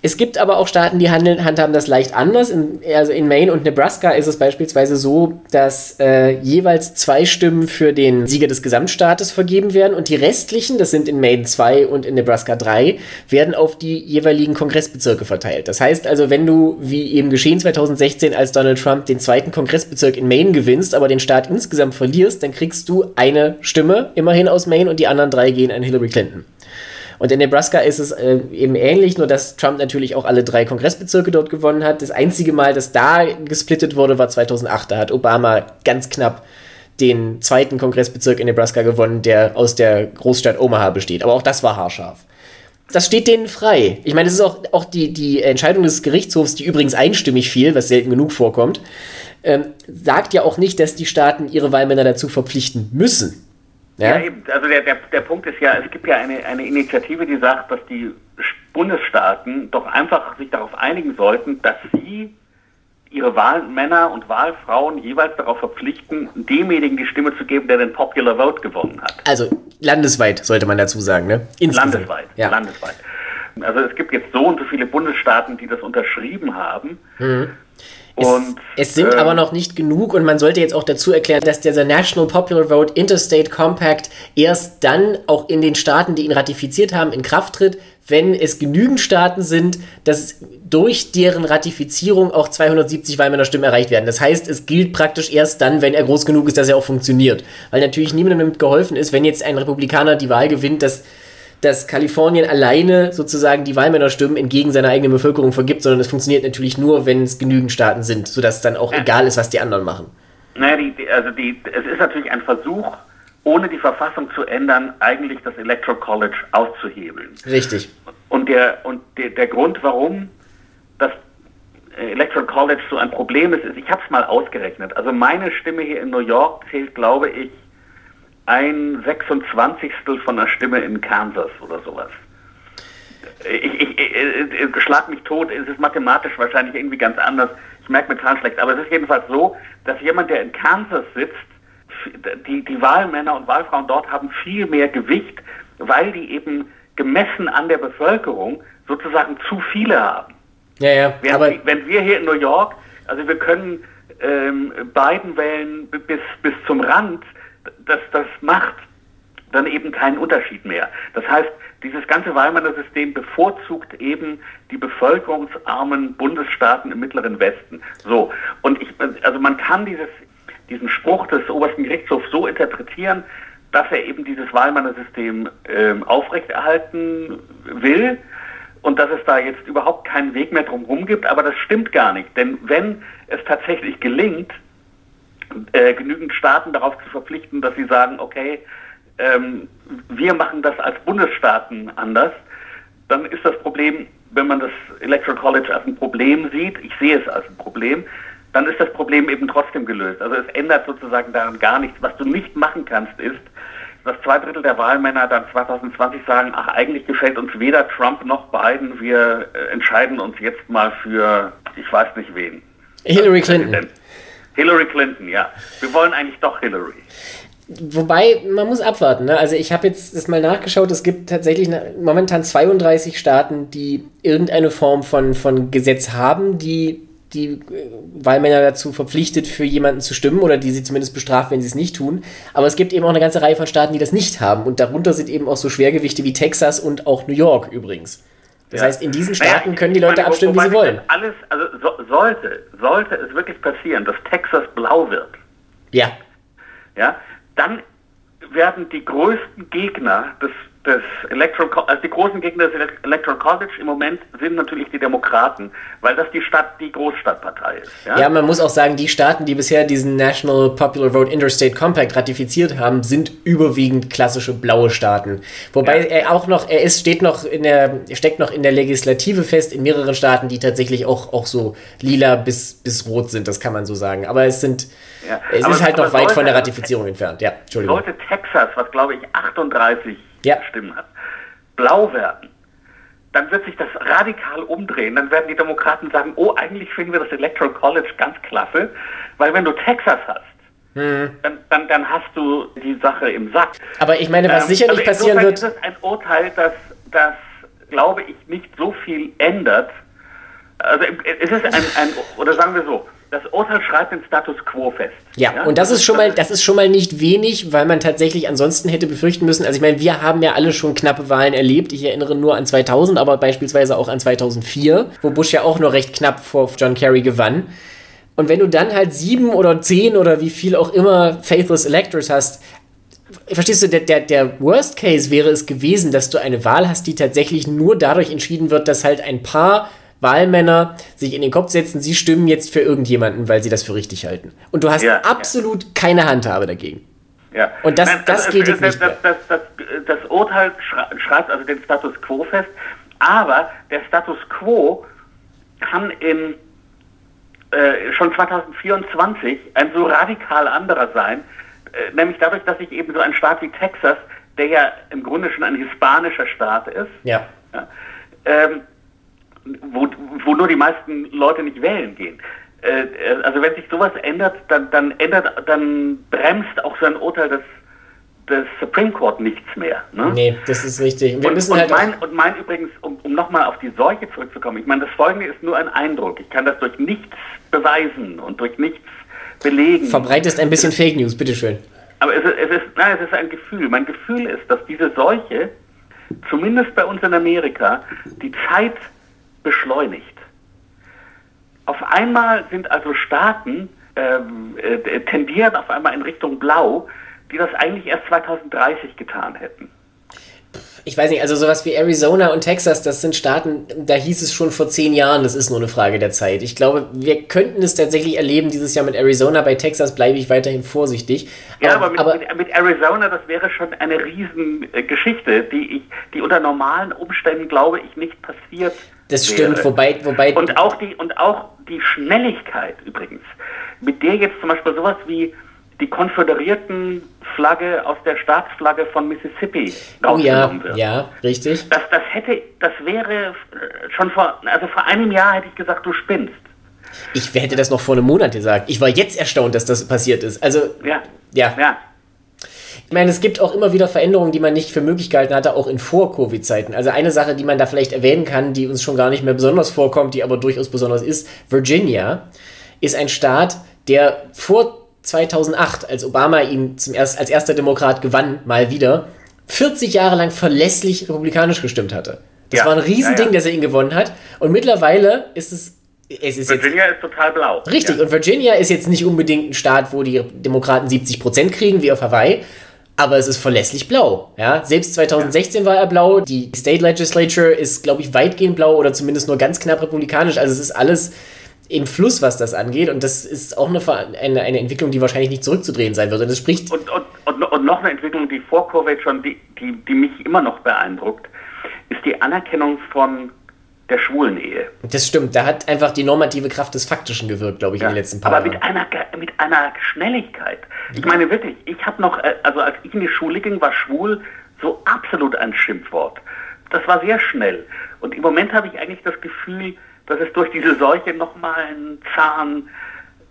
[0.00, 2.50] Es gibt aber auch Staaten, die handeln, handhaben das leicht anders.
[2.50, 7.66] In, also in Maine und Nebraska ist es beispielsweise so, dass äh, jeweils zwei Stimmen
[7.66, 11.86] für den Sieger des Gesamtstaates vergeben werden und die restlichen, das sind in Maine zwei
[11.86, 15.66] und in Nebraska drei, werden auf die jeweiligen Kongressbezirke verteilt.
[15.66, 20.16] Das heißt also, wenn du, wie eben geschehen 2016, als Donald Trump den zweiten Kongressbezirk
[20.16, 24.66] in Maine gewinnst, aber den Staat insgesamt verlierst, dann kriegst du eine Stimme immerhin aus
[24.66, 26.44] Maine und die anderen drei gehen an Hillary Clinton.
[27.18, 30.64] Und in Nebraska ist es äh, eben ähnlich, nur dass Trump natürlich auch alle drei
[30.64, 32.00] Kongressbezirke dort gewonnen hat.
[32.02, 34.90] Das einzige Mal, dass da gesplittet wurde, war 2008.
[34.90, 36.44] Da hat Obama ganz knapp
[37.00, 41.22] den zweiten Kongressbezirk in Nebraska gewonnen, der aus der Großstadt Omaha besteht.
[41.22, 42.18] Aber auch das war haarscharf.
[42.92, 43.98] Das steht denen frei.
[44.04, 47.74] Ich meine, es ist auch, auch die, die Entscheidung des Gerichtshofs, die übrigens einstimmig fiel,
[47.74, 48.80] was selten genug vorkommt,
[49.42, 53.44] ähm, sagt ja auch nicht, dass die Staaten ihre Wahlmänner dazu verpflichten müssen.
[53.98, 54.42] Ja, ja eben.
[54.50, 57.70] Also der, der, der Punkt ist ja, es gibt ja eine, eine Initiative, die sagt,
[57.70, 58.10] dass die
[58.72, 62.34] Bundesstaaten doch einfach sich darauf einigen sollten, dass sie
[63.10, 68.36] ihre Wahlmänner und Wahlfrauen jeweils darauf verpflichten, demjenigen die Stimme zu geben, der den Popular
[68.36, 69.14] Vote gewonnen hat.
[69.26, 69.48] Also
[69.80, 71.46] landesweit sollte man dazu sagen, ne?
[71.58, 71.94] Insgesamt.
[71.94, 72.50] Landesweit, ja.
[72.50, 72.96] landesweit.
[73.60, 76.98] Also es gibt jetzt so und so viele Bundesstaaten, die das unterschrieben haben.
[77.18, 77.50] Mhm.
[78.18, 81.12] Und, es, es sind äh, aber noch nicht genug und man sollte jetzt auch dazu
[81.12, 86.24] erklären, dass dieser National Popular Vote Interstate Compact erst dann auch in den Staaten, die
[86.24, 90.36] ihn ratifiziert haben, in Kraft tritt, wenn es genügend Staaten sind, dass
[90.68, 94.06] durch deren Ratifizierung auch 270 Wahlmännerstimmen erreicht werden.
[94.06, 96.84] Das heißt, es gilt praktisch erst dann, wenn er groß genug ist, dass er auch
[96.84, 97.44] funktioniert.
[97.70, 101.04] Weil natürlich niemandem damit geholfen ist, wenn jetzt ein Republikaner die Wahl gewinnt, dass
[101.60, 106.78] dass Kalifornien alleine sozusagen die Wahlmännerstimmen entgegen seiner eigenen Bevölkerung vergibt, sondern es funktioniert natürlich
[106.78, 109.00] nur, wenn es genügend Staaten sind, sodass dann auch ja.
[109.00, 110.06] egal ist, was die anderen machen.
[110.54, 112.96] Naja, die, die, also die, es ist natürlich ein Versuch,
[113.44, 117.30] ohne die Verfassung zu ändern, eigentlich das Electoral College auszuhebeln.
[117.46, 117.88] Richtig.
[118.28, 120.28] Und der, und der, der Grund, warum
[120.98, 121.12] das
[121.96, 124.96] Electoral College so ein Problem ist, ist, ich habe es mal ausgerechnet.
[124.96, 127.50] Also meine Stimme hier in New York zählt, glaube ich,
[128.48, 129.92] ein 26.
[130.24, 132.08] von einer Stimme in Kansas oder sowas.
[133.44, 137.50] Ich, ich, ich, ich schlag mich tot, es ist mathematisch wahrscheinlich irgendwie ganz anders.
[137.82, 141.04] Ich merke mir Zahlen schlecht, aber es ist jedenfalls so, dass jemand, der in Kansas
[141.14, 141.34] sitzt,
[142.46, 145.38] die, die Wahlmänner und Wahlfrauen dort haben viel mehr Gewicht,
[145.76, 150.34] weil die eben gemessen an der Bevölkerung sozusagen zu viele haben.
[150.78, 151.14] Ja, ja.
[151.20, 152.74] Während, aber wenn wir hier in New York,
[153.08, 153.84] also wir können
[154.20, 157.22] ähm, Biden wählen bis, bis zum Rand,
[157.88, 158.74] das, das macht
[159.52, 160.88] dann eben keinen Unterschied mehr.
[161.14, 161.48] Das heißt,
[161.82, 167.80] dieses ganze Weimarer System bevorzugt eben die bevölkerungsarmen Bundesstaaten im Mittleren Westen.
[168.04, 168.32] So.
[168.62, 168.88] Und ich,
[169.22, 170.08] also man kann dieses,
[170.68, 173.22] diesen Spruch des obersten Gerichtshofs so interpretieren,
[173.72, 178.18] dass er eben dieses Weimarer System äh, aufrechterhalten will
[178.82, 181.26] und dass es da jetzt überhaupt keinen Weg mehr drumherum gibt.
[181.26, 182.28] Aber das stimmt gar nicht.
[182.36, 184.52] Denn wenn es tatsächlich gelingt,
[185.72, 188.60] äh, genügend Staaten darauf zu verpflichten, dass sie sagen, okay,
[189.18, 189.68] ähm,
[190.08, 192.32] wir machen das als Bundesstaaten anders,
[193.08, 194.70] dann ist das Problem, wenn man das
[195.00, 198.04] Electoral College als ein Problem sieht, ich sehe es als ein Problem,
[198.52, 200.20] dann ist das Problem eben trotzdem gelöst.
[200.20, 201.96] Also es ändert sozusagen daran gar nichts.
[202.00, 203.40] Was du nicht machen kannst, ist,
[204.04, 208.50] dass zwei Drittel der Wahlmänner dann 2020 sagen, ach, eigentlich gefällt uns weder Trump noch
[208.50, 212.62] Biden, wir äh, entscheiden uns jetzt mal für, ich weiß nicht wen.
[213.04, 213.86] Hillary Clinton.
[214.58, 215.50] Hillary Clinton, ja.
[215.78, 216.94] Wir wollen eigentlich doch Hillary.
[217.68, 219.26] Wobei, man muss abwarten.
[219.26, 219.38] Ne?
[219.38, 221.70] Also ich habe jetzt das mal nachgeschaut, es gibt tatsächlich
[222.02, 227.04] momentan 32 Staaten, die irgendeine Form von, von Gesetz haben, die
[227.34, 227.58] die äh,
[228.14, 231.74] Wahlmänner dazu verpflichtet, für jemanden zu stimmen oder die sie zumindest bestraft, wenn sie es
[231.74, 232.24] nicht tun.
[232.54, 234.64] Aber es gibt eben auch eine ganze Reihe von Staaten, die das nicht haben.
[234.64, 238.22] Und darunter sind eben auch so Schwergewichte wie Texas und auch New York übrigens.
[238.70, 238.86] Das ja.
[238.86, 241.00] heißt, in diesen Staaten naja, können die Leute meine, abstimmen, wie sie wollen.
[241.08, 245.30] Alles, also so, sollte, sollte es wirklich passieren, dass Texas blau wird.
[245.92, 246.12] Ja.
[246.96, 247.16] Ja,
[247.56, 247.82] dann
[248.50, 250.50] werden die größten Gegner des,
[250.88, 255.70] des Electoral, also die großen Gegner des Electoral College im Moment sind natürlich die Demokraten,
[256.00, 257.92] weil das die Stadt, die Großstadtpartei ist.
[258.06, 258.18] Ja?
[258.18, 262.16] ja, man muss auch sagen, die Staaten, die bisher diesen National Popular Vote Interstate Compact
[262.16, 265.42] ratifiziert haben, sind überwiegend klassische blaue Staaten.
[265.72, 266.06] Wobei ja.
[266.06, 269.72] er auch noch, er ist, steht noch in der, steckt noch in der Legislative fest
[269.72, 273.72] in mehreren Staaten, die tatsächlich auch, auch so lila bis, bis rot sind, das kann
[273.72, 274.26] man so sagen.
[274.26, 274.88] Aber es sind,
[275.28, 275.40] ja.
[275.52, 277.42] Es aber, ist halt noch weit sollte, von der Ratifizierung entfernt.
[277.42, 277.96] Ja, Entschuldigung.
[277.96, 280.58] Sollte Texas, was glaube ich 38 ja.
[280.68, 281.06] Stimmen hat,
[281.76, 282.48] blau werden,
[283.32, 285.16] dann wird sich das radikal umdrehen.
[285.16, 288.90] Dann werden die Demokraten sagen, oh, eigentlich finden wir das Electoral College ganz klasse,
[289.36, 290.40] weil wenn du Texas hast,
[290.94, 291.30] hm.
[291.42, 293.72] dann, dann, dann, hast du die Sache im Sack.
[294.00, 295.54] Aber ich meine, was ähm, sicherlich also passieren wird...
[295.54, 296.72] ist es ein Urteil, das,
[297.10, 297.34] das,
[297.90, 299.90] glaube ich, nicht so viel ändert.
[300.78, 304.90] Also es ist ein, ein oder sagen wir so, das Urteil schreibt den Status quo
[304.90, 305.12] fest.
[305.36, 308.00] Ja, ja, und das ist schon mal, das ist schon mal nicht wenig, weil man
[308.00, 309.66] tatsächlich ansonsten hätte befürchten müssen.
[309.66, 311.92] Also ich meine, wir haben ja alle schon knappe Wahlen erlebt.
[311.92, 315.92] Ich erinnere nur an 2000, aber beispielsweise auch an 2004, wo Bush ja auch nur
[315.92, 317.66] recht knapp vor John Kerry gewann.
[318.34, 322.30] Und wenn du dann halt sieben oder zehn oder wie viel auch immer Faithless Electors
[322.30, 322.62] hast,
[323.46, 327.06] verstehst du, der, der, der Worst Case wäre es gewesen, dass du eine Wahl hast,
[327.06, 329.90] die tatsächlich nur dadurch entschieden wird, dass halt ein paar
[330.20, 333.94] Wahlmänner sich in den Kopf setzen, sie stimmen jetzt für irgendjemanden, weil sie das für
[333.94, 334.52] richtig halten.
[334.70, 335.90] Und du hast ja, absolut ja.
[335.94, 337.06] keine Handhabe dagegen.
[337.52, 337.70] Ja.
[337.82, 339.60] Und das, Nein, das also, geht jetzt nicht das, das, das,
[340.06, 340.72] das, Urteil
[341.16, 342.68] schreibt also den Status quo fest,
[343.20, 345.06] aber der Status quo
[345.80, 346.54] kann in
[347.70, 351.42] äh, schon 2024 ein so radikal anderer sein,
[351.92, 354.16] äh, nämlich dadurch, dass sich eben so ein Staat wie Texas,
[354.56, 357.46] der ja im Grunde schon ein hispanischer Staat ist, ja.
[357.72, 357.88] ja
[358.44, 358.82] ähm,
[359.92, 360.08] wo,
[360.44, 362.38] wo nur die meisten Leute nicht wählen gehen.
[362.82, 367.48] Äh, also wenn sich sowas ändert, dann, dann ändert, dann bremst auch so ein Urteil
[367.48, 367.60] des,
[368.48, 370.02] des Supreme Court nichts mehr.
[370.12, 370.30] Ne?
[370.34, 371.40] Nee, das ist richtig.
[371.40, 374.28] Wir und, müssen und, halt mein, und mein übrigens, um, um nochmal auf die Seuche
[374.32, 376.40] zurückzukommen, ich meine, das folgende ist nur ein Eindruck.
[376.40, 377.26] Ich kann das durch nichts
[377.70, 379.00] beweisen und durch nichts
[379.62, 380.06] belegen.
[380.06, 381.78] Verbreitest ein bisschen Fake News, bitteschön.
[382.20, 383.88] Aber es, es, ist, nein, es ist ein Gefühl.
[383.88, 385.70] Mein Gefühl ist, dass diese Seuche,
[386.50, 388.02] zumindest bei uns in Amerika,
[388.42, 388.96] die Zeit
[389.62, 390.24] beschleunigt.
[391.86, 397.08] Auf einmal sind also Staaten, ähm, äh, tendieren auf einmal in Richtung Blau,
[397.50, 399.90] die das eigentlich erst 2030 getan hätten
[401.08, 404.52] ich weiß nicht, also sowas wie Arizona und Texas, das sind Staaten, da hieß es
[404.52, 406.62] schon vor zehn Jahren, das ist nur eine Frage der Zeit.
[406.62, 409.62] Ich glaube, wir könnten es tatsächlich erleben dieses Jahr mit Arizona.
[409.62, 411.48] Bei Texas bleibe ich weiterhin vorsichtig.
[411.80, 416.02] Ja, aber, aber, mit, aber mit, Arizona, das wäre schon eine Riesengeschichte, die, ich,
[416.34, 418.94] die unter normalen Umständen, glaube ich, nicht passiert.
[419.28, 419.72] Das wäre.
[419.72, 420.54] stimmt, wobei, wobei.
[420.54, 423.42] Und auch die, und auch die Schnelligkeit übrigens,
[424.00, 425.54] mit der jetzt zum Beispiel sowas wie
[426.00, 427.22] die konföderierten
[427.56, 429.92] Flagge aus der Staatsflagge von Mississippi
[430.26, 430.96] oh, ja, wird.
[430.96, 431.88] Ja, richtig.
[431.88, 433.54] Das, das hätte, das wäre
[434.16, 436.54] schon vor, also vor einem Jahr hätte ich gesagt, du spinnst.
[437.34, 438.88] Ich hätte das noch vor einem Monat gesagt.
[438.88, 440.62] Ich war jetzt erstaunt, dass das passiert ist.
[440.62, 441.22] Also, ja.
[441.52, 441.74] Ja.
[441.78, 441.96] ja.
[443.06, 445.74] Ich meine, es gibt auch immer wieder Veränderungen, die man nicht für möglich gehalten hatte,
[445.74, 446.94] auch in Vor-Covid-Zeiten.
[446.94, 449.54] Also eine Sache, die man da vielleicht erwähnen kann, die uns schon gar nicht mehr
[449.54, 452.48] besonders vorkommt, die aber durchaus besonders ist, Virginia
[453.00, 453.76] ist ein Staat,
[454.08, 459.28] der vor 2008, als Obama ihn zum erst, als erster Demokrat gewann, mal wieder,
[459.66, 462.38] 40 Jahre lang verlässlich republikanisch gestimmt hatte.
[462.70, 463.52] Das Ja, war ein Riesending, ja, ja.
[463.52, 464.32] dass er ihn gewonnen hat.
[464.58, 465.97] Und mittlerweile ist es.
[466.28, 467.78] Es ist jetzt Virginia ist total blau.
[467.90, 468.22] Richtig, Ja.
[468.24, 472.20] und Virginia ist jetzt nicht unbedingt ein Staat, wo die Demokraten 70% kriegen, wie auf
[472.20, 472.64] Hawaii,
[473.16, 474.52] aber es ist verlässlich blau.
[474.58, 474.84] Ja?
[474.84, 479.48] Selbst 2016 war er blau, die State Legislature ist, glaube ich, weitgehend blau oder zumindest
[479.48, 480.58] nur ganz knapp republikanisch.
[480.58, 481.32] Also es ist alles
[481.88, 484.00] im Fluss, was das angeht, und das ist auch eine,
[484.38, 486.42] eine, eine Entwicklung, die wahrscheinlich nicht zurückzudrehen sein wird.
[486.42, 486.92] Und das spricht.
[486.92, 490.30] Und, und, und, und noch eine Entwicklung, die vor Covid schon, die, die, die mich
[490.44, 491.46] immer noch beeindruckt,
[492.10, 493.50] ist die Anerkennung von
[494.08, 494.90] der schwulen Ehe.
[495.02, 498.16] Das stimmt, da hat einfach die normative Kraft des Faktischen gewirkt, glaube ich, in den
[498.16, 498.74] letzten paar aber Jahren.
[498.74, 499.06] mit einer,
[499.38, 500.80] mit einer Schnelligkeit.
[501.12, 503.92] Ich meine wirklich, ich habe noch, äh, also als ich in die Schule ging, war
[503.92, 504.40] schwul
[504.80, 506.40] so absolut ein Schimpfwort.
[506.90, 507.84] Das war sehr schnell.
[508.20, 509.94] Und im Moment habe ich eigentlich das Gefühl,
[510.26, 512.88] dass es durch diese Seuche nochmal einen Zahn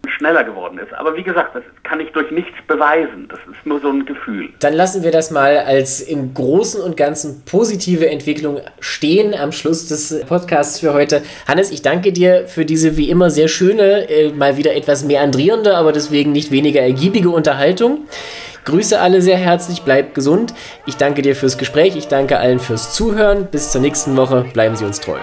[0.09, 0.93] schneller geworden ist.
[0.93, 3.27] Aber wie gesagt, das kann ich durch nichts beweisen.
[3.29, 4.49] Das ist nur so ein Gefühl.
[4.59, 9.87] Dann lassen wir das mal als im Großen und Ganzen positive Entwicklung stehen am Schluss
[9.87, 11.21] des Podcasts für heute.
[11.47, 15.75] Hannes, ich danke dir für diese wie immer sehr schöne, äh, mal wieder etwas meandrierende,
[15.75, 18.07] aber deswegen nicht weniger ergiebige Unterhaltung.
[18.65, 20.53] Grüße alle sehr herzlich, bleibt gesund.
[20.85, 23.47] Ich danke dir fürs Gespräch, ich danke allen fürs Zuhören.
[23.49, 25.17] Bis zur nächsten Woche, bleiben Sie uns treu.